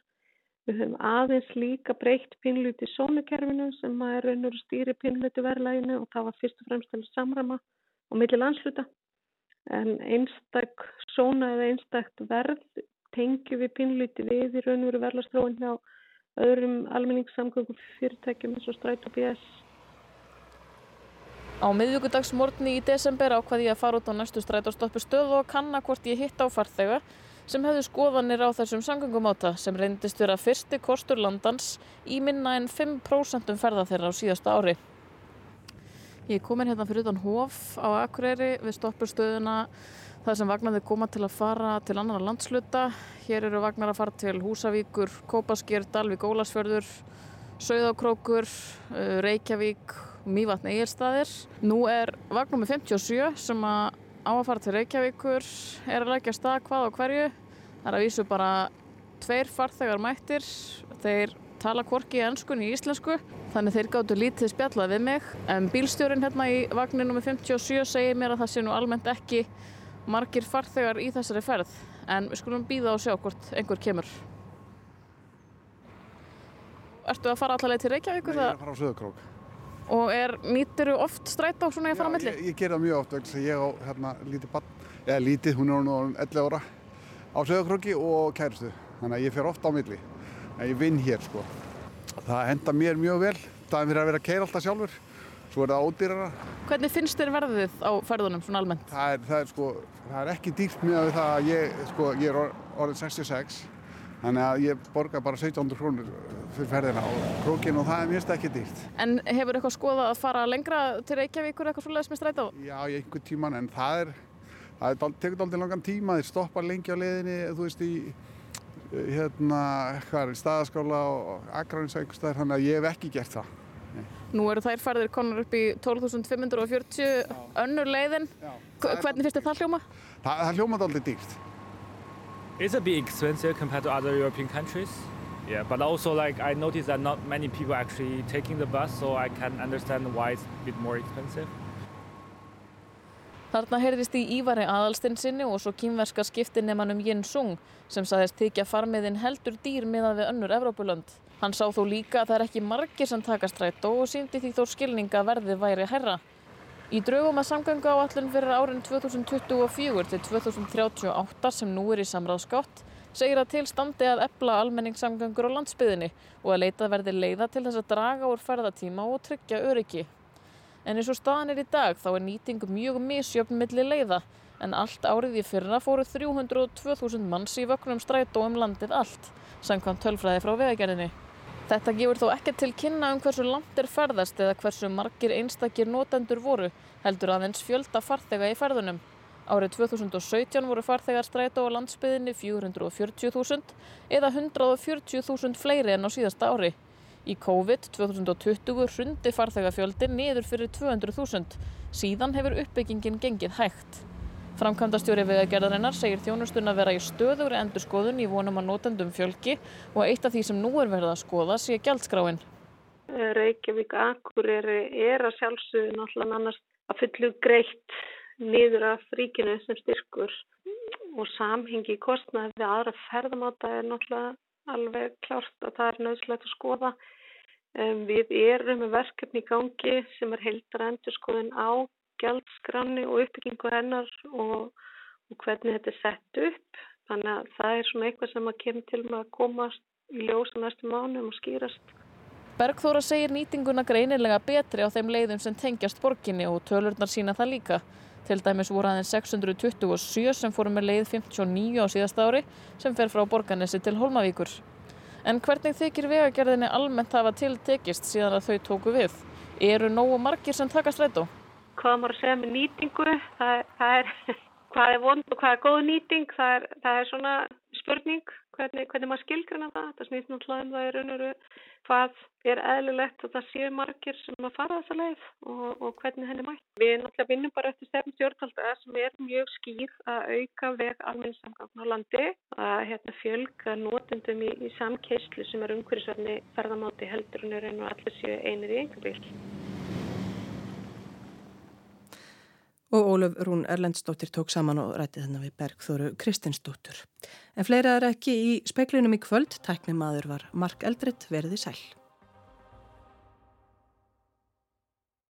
Við 0.66 0.80
höfum 0.82 0.96
aðeins 1.10 1.52
líka 1.54 1.94
breytt 2.02 2.34
pinluti 2.42 2.90
sónukerfinu 2.96 3.68
sem 3.76 4.02
er 4.08 4.26
raun 4.26 4.50
og 4.50 4.58
stýri 4.64 4.96
pinluti 4.98 5.44
verðlæginu 5.46 6.00
og 6.00 6.10
það 6.16 6.26
var 6.32 6.38
fyrst 6.42 6.64
og 6.64 6.72
fremst 6.72 6.90
til 6.96 7.04
samrama 7.12 7.60
og 8.10 8.18
milli 8.18 8.42
landsluta. 8.42 8.88
en 9.70 10.00
einstak 10.02 10.88
sóna 11.14 11.52
eða 11.54 11.70
einstakt 11.70 12.22
verð 12.34 12.82
tengjum 13.14 13.62
við 13.62 13.74
pinluti 13.78 14.26
við 14.26 14.58
í 14.58 14.66
raun 14.66 14.88
og 14.88 14.90
veru 14.90 15.06
verðlastróin 15.06 15.60
hjá 15.62 15.76
öðrum 16.42 16.80
almenningssamgöngum 16.98 17.78
fyrirtækjum 18.00 18.58
eins 18.58 18.72
og 18.72 18.80
stræt 18.80 19.06
og 19.06 19.14
BS. 19.14 19.44
Á 21.60 21.68
miðvíkudagsmórni 21.76 22.78
í 22.78 22.82
desember 22.88 23.34
ákvaði 23.36 23.66
ég 23.66 23.74
að 23.74 23.82
fara 23.82 24.00
út 24.00 24.08
á 24.08 24.16
næstu 24.16 24.40
strætóstoppu 24.40 25.02
stöð 25.04 25.34
og 25.42 25.50
kanna 25.52 25.82
hvort 25.84 26.06
ég 26.08 26.22
hitt 26.22 26.40
á 26.40 26.48
farþega 26.48 27.02
sem 27.52 27.66
hefðu 27.68 27.82
skoðanir 27.84 28.46
á 28.48 28.56
þessum 28.56 28.80
samgöngumáta 28.86 29.52
sem 29.60 29.76
reyndist 29.76 30.22
vera 30.24 30.38
fyrsti 30.40 30.80
kostur 30.80 31.20
landans 31.20 31.74
í 32.08 32.22
minna 32.24 32.56
en 32.56 32.70
5% 32.72 33.52
ferða 33.60 33.84
þeirra 33.92 34.08
á 34.08 34.16
síðasta 34.16 34.56
ári. 34.56 34.78
Ég 36.32 36.40
er 36.40 36.48
komin 36.48 36.72
hérna 36.72 36.88
fyrir 36.88 37.04
utan 37.04 37.20
Hóf 37.26 37.76
á 37.76 38.06
Akureyri 38.06 38.54
við 38.64 38.78
stoppustöðuna 38.80 39.60
það 40.24 40.40
sem 40.40 40.56
vagnarði 40.56 40.86
koma 40.88 41.12
til 41.12 41.26
að 41.28 41.36
fara 41.42 41.74
til 41.84 41.98
annar 42.00 42.24
landsluta. 42.24 42.88
Hér 43.28 43.50
eru 43.50 43.60
vagnar 43.66 43.92
að 43.92 44.00
fara 44.00 44.16
til 44.16 44.40
Húsavíkur, 44.40 45.12
Kópaskýr, 45.28 45.92
Dalvík, 45.92 46.24
Ólasfjörður, 46.24 46.88
Sauðákrókur, 47.60 48.48
uh, 48.48 49.18
Reykjavík, 49.26 50.00
Mývatn 50.28 50.72
Egilstaðir. 50.72 51.32
Nú 51.64 51.84
er 51.92 52.14
vagnum 52.32 52.64
með 52.64 52.76
57 52.80 53.40
sem 53.40 53.68
að 53.68 54.00
á 54.28 54.32
að 54.34 54.46
fara 54.48 54.64
til 54.64 54.74
Reykjavíkur, 54.76 55.46
er 55.88 56.04
að 56.04 56.14
leggja 56.16 56.36
stað 56.36 56.66
hvað 56.68 56.88
á 56.88 56.90
hverju. 56.98 57.28
Það 57.80 57.92
er 57.92 57.98
að 57.98 58.04
vísu 58.06 58.26
bara 58.28 58.50
tveir 59.24 59.52
farþegar 59.52 60.02
mættir, 60.04 60.46
þeir 61.04 61.36
tala 61.60 61.84
kvorki 61.84 62.20
í 62.20 62.24
ennskunni 62.24 62.70
í 62.70 62.76
íslensku 62.76 63.18
þannig 63.54 63.76
þeir 63.76 63.90
gáttu 63.94 64.16
lítið 64.18 64.52
spjallað 64.54 64.94
við 64.94 65.02
mig 65.08 65.26
en 65.52 65.68
bílstjórin 65.74 66.24
hérna 66.24 66.48
í 66.52 66.60
vagninu 66.76 67.16
með 67.18 67.32
57 67.34 67.88
segir 67.90 68.20
mér 68.20 68.36
að 68.36 68.44
það 68.44 68.52
sé 68.54 68.64
nú 68.64 68.74
almennt 68.76 69.10
ekki 69.12 69.44
margir 70.10 70.48
farþegar 70.48 71.02
í 71.04 71.10
þessari 71.16 71.44
ferð 71.44 71.74
en 72.10 72.30
við 72.32 72.42
skulum 72.42 72.64
býða 72.70 72.96
og 72.96 73.04
sjá 73.04 73.16
hvort 73.18 73.52
einhver 73.52 73.82
kemur 73.88 74.14
Ertu 77.10 77.32
að 77.32 77.40
fara 77.42 77.56
allavega 77.58 77.82
til 77.82 77.90
Reykjavík? 77.96 78.28
Nei, 78.30 78.36
ég 78.38 78.44
er 78.46 78.54
að 78.54 78.64
fara 78.64 78.74
á 78.78 78.80
Söðurkrók 78.80 79.39
Og 79.96 80.12
er, 80.14 80.36
nýttir 80.46 80.92
þú 80.92 80.98
oft 81.06 81.32
strætt 81.32 81.64
á 81.66 81.68
svona 81.74 81.90
ég 81.90 81.98
að 81.98 82.02
fara 82.04 82.12
á 82.12 82.16
milli? 82.16 82.34
Ég, 82.34 82.44
ég 82.52 82.60
ger 82.60 82.76
það 82.76 82.84
mjög 82.86 83.00
oft 83.00 83.16
vegna 83.16 83.30
þess 83.30 83.40
að 83.40 83.48
ég 83.48 83.64
á 83.64 83.68
hérna 83.88 84.12
lítið 84.30 84.54
bann, 84.54 84.70
eða 85.06 85.20
lítið, 85.26 85.58
hún 85.58 85.74
er 85.74 85.88
nú 85.88 85.98
11 86.14 86.44
ára 86.46 86.62
á 87.34 87.40
Söðurkróki 87.42 87.96
og 87.98 88.34
kærustu 88.38 88.70
þannig 89.00 89.18
að 89.18 89.26
ég 89.26 89.36
fer 89.36 89.50
ofta 89.50 89.70
á 89.70 89.72
milli 89.74 90.00
en 90.60 90.66
ég 90.68 90.78
vinn 90.78 91.00
hér 91.02 91.22
sko 91.26 91.44
það 92.26 92.48
henda 92.52 92.76
mér 92.76 93.00
mjög 93.00 93.22
vel, 93.24 93.36
það 93.70 93.80
er 93.80 93.90
fyrir 93.90 94.02
að 94.02 94.10
vera 94.10 94.22
að 94.22 94.28
keira 94.30 94.46
alltaf 94.46 94.66
sjálfur 94.66 94.98
svo 95.50 95.66
er 95.66 95.72
það 95.74 95.88
ódýrara. 95.88 96.30
Hvernig 96.70 96.92
finnst 96.94 97.18
þér 97.18 97.32
verðið 97.34 97.78
á 97.82 97.92
ferðunum 98.06 98.44
svona 98.46 98.62
almennt? 98.62 98.86
Það 98.92 99.14
er, 99.16 99.24
það 99.26 99.40
er, 99.40 99.48
sko, 99.50 99.70
það 100.10 100.20
er 100.22 100.32
ekki 100.36 100.54
dýrt 100.60 100.84
mjög 100.86 101.00
af 101.00 101.16
það 101.16 101.32
að 101.34 101.50
ég, 101.50 101.80
sko, 101.90 102.10
ég 102.22 102.30
er 102.30 102.40
orðin 102.78 103.00
66 103.00 103.60
þannig 104.24 104.46
að 104.46 104.64
ég 104.66 104.88
borga 104.94 105.22
bara 105.24 105.40
1700 105.40 105.80
krónur 105.80 106.08
fyrir 106.56 106.70
ferðina 106.72 107.04
á 107.04 107.10
krókinu 107.46 107.82
og 107.82 107.88
það 107.88 108.02
er 108.04 108.10
mjög 108.14 108.34
ekki 108.36 108.52
dýrt. 108.56 108.82
En 109.00 109.20
hefur 109.28 109.60
eitthvað 109.60 109.76
skoðað 109.76 110.10
að 110.10 110.24
fara 110.24 110.48
lengra 110.50 110.80
til 111.06 111.20
Reykjavíkur 111.20 111.70
eitthvað 111.70 111.88
svolítið 111.88 112.08
sem 112.08 112.16
er 112.16 112.22
stræt 112.22 112.42
á? 112.42 112.46
Já, 112.66 112.78
í 112.90 112.98
einhver 113.00 113.24
tíman 113.30 113.60
en 113.60 113.70
það 113.76 114.02
er, 114.04 114.12
það 114.82 114.90
er 114.90 115.16
tekur 115.24 115.46
aldrei 115.46 115.62
langan 115.64 115.86
tíma, 115.86 116.18
þeir 116.20 116.30
stoppa 116.32 116.66
lengi 116.66 116.92
á 116.92 116.98
leiðinni, 117.00 117.38
þú 117.54 117.68
veist, 117.68 117.86
í 117.86 117.94
hérna, 118.90 119.62
hvað 120.10 120.34
er, 120.34 120.40
staðaskála 120.42 121.02
og 121.14 121.50
agrarins 121.62 121.96
eitthvað 121.96 122.20
staðar, 122.20 122.40
þannig 122.42 122.58
að 122.58 122.68
ég 122.68 122.80
hef 122.80 122.92
ekki 122.94 123.14
gert 123.14 123.36
það. 123.38 123.56
Nú 124.30 124.46
eru 124.52 124.62
þær 124.62 124.82
farðir 124.82 125.10
konar 125.14 125.42
upp 125.42 125.54
í 125.58 125.64
12.540 125.82 127.32
önnur 127.64 127.90
leiðin. 127.90 128.28
Já, 128.42 128.52
Hvernig 128.80 129.26
finnst 129.26 129.40
það 129.42 129.64
hljóma? 129.64 129.80
Það, 130.22 130.44
það 130.44 130.60
hljómaði 130.60 130.86
aldrei 130.86 131.06
dýrt. 131.08 131.38
It's 132.60 132.74
a 132.74 132.82
bit 132.82 132.98
expensive 132.98 133.58
compared 133.58 133.84
to 133.84 133.92
other 133.92 134.18
European 134.18 134.50
countries. 134.50 134.90
Yeah, 135.48 135.64
but 135.64 135.82
also 135.82 136.14
like 136.14 136.42
I 136.42 136.54
noticed 136.54 136.88
that 136.88 137.00
not 137.00 137.26
many 137.26 137.48
people 137.48 137.74
actually 137.74 138.22
taking 138.28 138.60
the 138.60 138.66
bus, 138.66 138.92
so 139.00 139.16
I 139.16 139.30
can 139.30 139.62
understand 139.62 140.14
why 140.14 140.32
it's 140.32 140.44
a 140.44 140.66
bit 140.66 140.78
more 140.82 140.98
expensive. 140.98 141.48
Þarna 143.54 143.80
heyrðist 143.82 144.14
í 144.14 144.26
Ívari 144.36 144.66
aðalstinsinni 144.68 145.48
og 145.48 145.56
svo 145.64 145.72
kýmverska 145.72 146.26
skiptinnemanum 146.28 147.00
Jin 147.02 147.24
Sung 147.24 147.56
sem 147.88 148.04
saðist 148.06 148.36
þykja 148.38 148.68
farmiðin 148.68 149.22
heldur 149.24 149.56
dýr 149.64 149.88
miðað 149.88 150.20
við 150.20 150.30
önnur 150.34 150.54
Evrópulönd. 150.60 151.16
Hann 151.40 151.56
sá 151.56 151.64
þó 151.72 151.82
líka 151.88 152.22
að 152.22 152.28
það 152.28 152.36
er 152.36 152.46
ekki 152.46 152.62
margir 152.62 153.10
sem 153.10 153.24
taka 153.24 153.48
strætó 153.48 153.96
og 154.04 154.12
síndi 154.12 154.44
því 154.44 154.52
þó 154.60 154.66
skilninga 154.68 155.24
verði 155.32 155.56
væri 155.64 155.88
herra. 155.88 156.20
Í 156.90 157.04
draugum 157.06 157.38
að 157.38 157.46
samgöngu 157.46 157.86
áallun 157.86 158.32
fyrir 158.34 158.50
árin 158.50 158.80
2024 158.82 160.08
til 160.10 160.20
2038 160.26 161.52
sem 161.54 161.70
nú 161.70 161.84
er 161.94 162.02
í 162.02 162.06
samráðskátt 162.10 162.82
segir 163.14 163.38
að 163.38 163.52
til 163.52 163.62
standi 163.70 164.08
að 164.10 164.24
ebla 164.26 164.56
almenningssamgöngur 164.64 165.52
á 165.54 165.56
landsbyðinni 165.60 166.10
og 166.42 166.56
að 166.56 166.60
leita 166.64 166.90
verði 166.90 167.14
leiða 167.14 167.46
til 167.54 167.64
þess 167.68 167.84
að 167.84 167.88
draga 167.94 168.32
úr 168.32 168.42
ferðatíma 168.42 169.06
og 169.06 169.22
tryggja 169.28 169.62
öryggi. 169.70 170.08
En 170.82 170.98
eins 170.98 171.14
og 171.14 171.20
staðan 171.22 171.54
er 171.54 171.62
í 171.62 171.70
dag 171.70 172.02
þá 172.02 172.10
er 172.16 172.26
nýting 172.26 172.66
mjög 172.66 172.98
misjöfn 173.06 173.62
milli 173.62 173.86
leiða 173.86 174.24
en 174.58 174.74
allt 174.74 175.06
árið 175.06 175.44
í 175.44 175.46
fyrra 175.46 175.78
fóru 175.86 176.10
302.000 176.10 177.22
manns 177.30 177.54
í 177.62 177.70
vögnum 177.70 178.02
strætó 178.02 178.48
um 178.50 178.58
landið 178.58 178.98
allt, 178.98 179.34
samkvæmt 179.62 180.02
tölfræði 180.08 180.42
frá 180.42 180.58
vegagerðinni. 180.58 181.12
Þetta 181.70 181.92
gefur 181.94 182.18
þó 182.18 182.30
ekki 182.34 182.52
til 182.58 182.72
kynna 182.74 183.12
um 183.14 183.20
hversu 183.22 183.44
langt 183.46 183.78
er 183.78 183.86
ferðast 183.86 184.40
eða 184.42 184.56
hversu 184.58 184.88
margir 184.90 185.36
einstakir 185.36 185.86
notendur 185.86 186.40
voru, 186.42 186.72
heldur 187.04 187.36
aðeins 187.36 187.62
fjölda 187.62 188.02
farþega 188.02 188.50
í 188.50 188.56
ferðunum. 188.58 188.98
Árið 189.46 189.76
2017 189.76 190.66
voru 190.66 190.82
farþegar 190.86 191.28
strætó 191.28 191.68
á 191.70 191.74
landsbyðinni 191.76 192.34
440.000 192.42 193.76
eða 194.18 194.34
140.000 194.34 195.62
fleiri 195.62 195.94
en 195.94 196.06
á 196.06 196.10
síðasta 196.10 196.50
ári. 196.50 196.74
Í 197.30 197.38
COVID 197.38 197.92
2020 197.94 198.90
hrundi 198.96 199.34
farþegafjöldin 199.38 200.18
niður 200.18 200.50
fyrir 200.50 200.74
200.000. 200.74 201.54
Síðan 201.94 202.34
hefur 202.34 202.58
uppbyggingin 202.64 203.22
gengið 203.22 203.60
hægt. 203.62 204.02
Framkvæmdastjóri 204.60 205.24
vegagerðarinnar 205.24 205.96
segir 205.96 206.20
þjónustun 206.20 206.68
að 206.68 206.80
vera 206.82 206.92
í 206.92 206.98
stöðugri 207.00 207.56
endurskoðun 207.56 208.18
í 208.20 208.26
vonum 208.28 208.58
að 208.60 208.66
notendum 208.68 209.12
fjölki 209.16 209.54
og 209.94 210.02
eitt 210.04 210.26
af 210.28 210.34
því 210.34 210.42
sem 210.50 210.58
nú 210.60 210.72
er 210.82 210.90
verið 210.92 211.14
að 211.14 211.22
skoða 211.22 211.56
sé 211.64 211.78
gjaldskráin. 211.86 212.42
Reykjavík 213.38 213.94
Akureyri 213.96 214.82
er 215.06 215.24
að 215.24 215.38
sjálfsögðu 215.38 215.94
náttúrulega 215.96 216.36
annars 216.36 216.60
að 216.92 217.00
fullu 217.04 217.30
greitt 217.46 217.96
niður 218.40 218.86
af 218.90 219.06
ríkinu 219.16 219.56
sem 219.64 219.80
styrkur 219.80 220.36
og 221.16 221.32
samhengi 221.38 221.96
í 221.96 222.02
kostnaði 222.04 222.52
við 222.60 222.68
aðra 222.68 222.94
ferðamáta 223.06 223.72
er 223.78 223.88
náttúrulega 223.88 224.36
alveg 224.76 225.16
klárt 225.28 225.70
að 225.70 225.76
það 225.78 225.94
er 225.94 226.02
nöðslegt 226.10 226.50
að 226.50 226.54
skoða. 226.58 226.92
Um, 227.80 228.04
við 228.10 228.36
erum 228.36 228.84
með 228.84 228.92
verkefni 228.98 229.40
í 229.40 229.48
gangi 229.48 229.96
sem 230.18 230.36
er 230.36 230.44
heildar 230.44 230.86
endurskoðun 230.90 231.56
á 231.56 231.88
gjaldskranni 232.24 233.06
og 233.08 233.24
uppbyggingu 233.26 233.72
hennar 233.74 234.10
og, 234.32 234.70
og 235.30 235.46
hvernig 235.46 235.78
þetta 235.78 235.94
er 235.94 236.00
sett 236.02 236.42
upp. 236.50 236.84
Þannig 237.10 237.32
að 237.34 237.48
það 237.58 237.78
er 237.78 237.88
svona 237.90 238.10
eitthvað 238.10 238.34
sem 238.34 238.52
að 238.52 238.60
kemur 238.64 238.86
til 238.90 239.02
með 239.08 239.18
að 239.20 239.32
komast 239.40 239.86
í 240.14 240.28
ljósa 240.28 240.62
næstu 240.62 240.90
mánum 240.92 241.30
og 241.32 241.38
skýrast. 241.40 241.96
Bergþóra 242.60 243.00
segir 243.02 243.32
nýtinguna 243.32 243.86
greinilega 243.88 244.42
betri 244.44 244.84
á 244.84 244.92
þeim 244.92 245.10
leiðum 245.16 245.40
sem 245.40 245.56
tengjast 245.56 246.02
borginni 246.04 246.44
og 246.50 246.60
tölurnar 246.68 247.10
sína 247.10 247.34
það 247.38 247.54
líka. 247.54 247.80
Til 248.28 248.42
dæmis 248.46 248.70
voru 248.70 248.92
aðeins 248.92 249.14
627 249.16 250.34
sem 250.38 250.52
fórum 250.54 250.76
með 250.78 250.90
leið 250.90 251.08
59 251.16 251.80
á 251.82 251.86
síðasta 251.90 252.28
ári 252.28 252.44
sem 252.78 252.98
fer 252.98 253.10
frá 253.10 253.24
Borganesi 253.26 253.80
til 253.80 253.96
Holmavíkur. 253.98 254.52
En 255.26 255.40
hvernig 255.40 255.80
þykir 255.80 256.12
vegagerðinni 256.12 256.70
almennt 256.70 257.16
hafa 257.16 257.32
tiltekist 257.32 258.06
síðan 258.06 258.38
að 258.38 258.52
þau 258.52 258.60
tóku 258.68 258.94
við? 258.94 259.16
Eru 259.60 259.90
nógu 259.90 260.20
margir 260.22 260.56
sem 260.56 260.70
taka 260.70 260.92
strætó? 260.94 261.26
Hvað 261.80 261.98
maður 262.02 262.16
að 262.16 262.22
segja 262.22 262.38
með 262.42 262.54
nýtingu? 262.58 263.08
Það, 263.40 263.64
það 263.80 263.96
er, 264.02 264.14
hvað 264.76 264.94
er 264.94 265.02
vond 265.06 265.34
og 265.34 265.42
hvað 265.42 265.56
er 265.56 265.64
góð 265.66 265.80
nýting? 265.88 266.30
Það 266.36 266.56
er, 266.58 266.70
það 266.84 267.02
er 267.02 267.10
svona 267.14 267.34
spurning 267.80 268.38
hvernig, 268.60 268.88
hvernig 268.92 269.10
maður 269.10 269.26
skilgrana 269.26 269.72
það. 269.76 269.90
Það 269.98 270.10
snýst 270.10 270.32
náttúrulega 270.34 270.66
um 270.66 270.74
það 270.76 270.88
í 270.88 270.94
raun 270.96 271.14
og 271.14 271.22
raun 271.24 271.44
hvað 271.90 272.18
er 272.50 272.60
eðlilegt 272.72 273.24
að 273.26 273.32
það 273.34 273.48
séu 273.50 273.70
margir 273.74 274.18
sem 274.22 274.48
að 274.48 274.56
fara 274.58 274.78
þessa 274.80 274.98
leið 275.00 275.24
og, 275.52 275.82
og 275.86 275.96
hvernig 276.02 276.30
henni 276.30 276.46
mætt. 276.46 276.64
Við 276.82 276.94
náttúrulega 277.02 277.30
vinnum 277.32 277.54
bara 277.56 277.72
eftir 277.74 277.90
stefn 277.90 278.16
stjórnvalda 278.16 278.74
sem 278.84 279.00
er 279.04 279.16
mjög 279.30 279.54
skýr 279.56 279.96
að 280.14 280.34
auka 280.38 280.72
veg 280.82 281.06
almenningssamgangn 281.12 281.84
á 281.84 281.92
landi 281.94 282.26
að 282.70 282.84
hérna, 282.92 283.16
fjölga 283.24 283.78
nótundum 283.84 284.44
í, 284.46 284.52
í 284.68 284.74
samkeislu 284.78 285.48
sem 285.50 285.64
er 285.66 285.78
umhverjusverðni 285.78 286.42
ferðamáti 286.58 287.10
heldur 287.10 287.48
en 287.48 287.58
er 287.62 287.72
og 287.74 287.88
allir 287.94 288.20
séu 288.20 288.38
einir 288.44 288.76
í 288.76 288.84
einhver 288.84 289.08
bíl. 289.10 289.49
Og 292.90 293.06
Ólaf 293.06 293.36
Rún 293.46 293.68
Erlendsdóttir 293.70 294.32
tók 294.34 294.50
saman 294.50 294.80
og 294.82 294.96
rætti 294.98 295.22
þennan 295.22 295.46
við 295.46 295.54
Bergþóru 295.62 296.10
Kristinsdóttur. 296.18 297.04
En 297.54 297.68
fleira 297.68 298.00
er 298.00 298.08
ekki 298.10 298.34
í 298.34 298.58
speiklinum 298.66 299.14
í 299.14 299.22
kvöld, 299.22 299.60
tæknimaður 299.62 300.32
var 300.34 300.50
Mark 300.58 300.86
Eldritt 300.90 301.30
verði 301.30 301.62
sæl. 301.62 301.78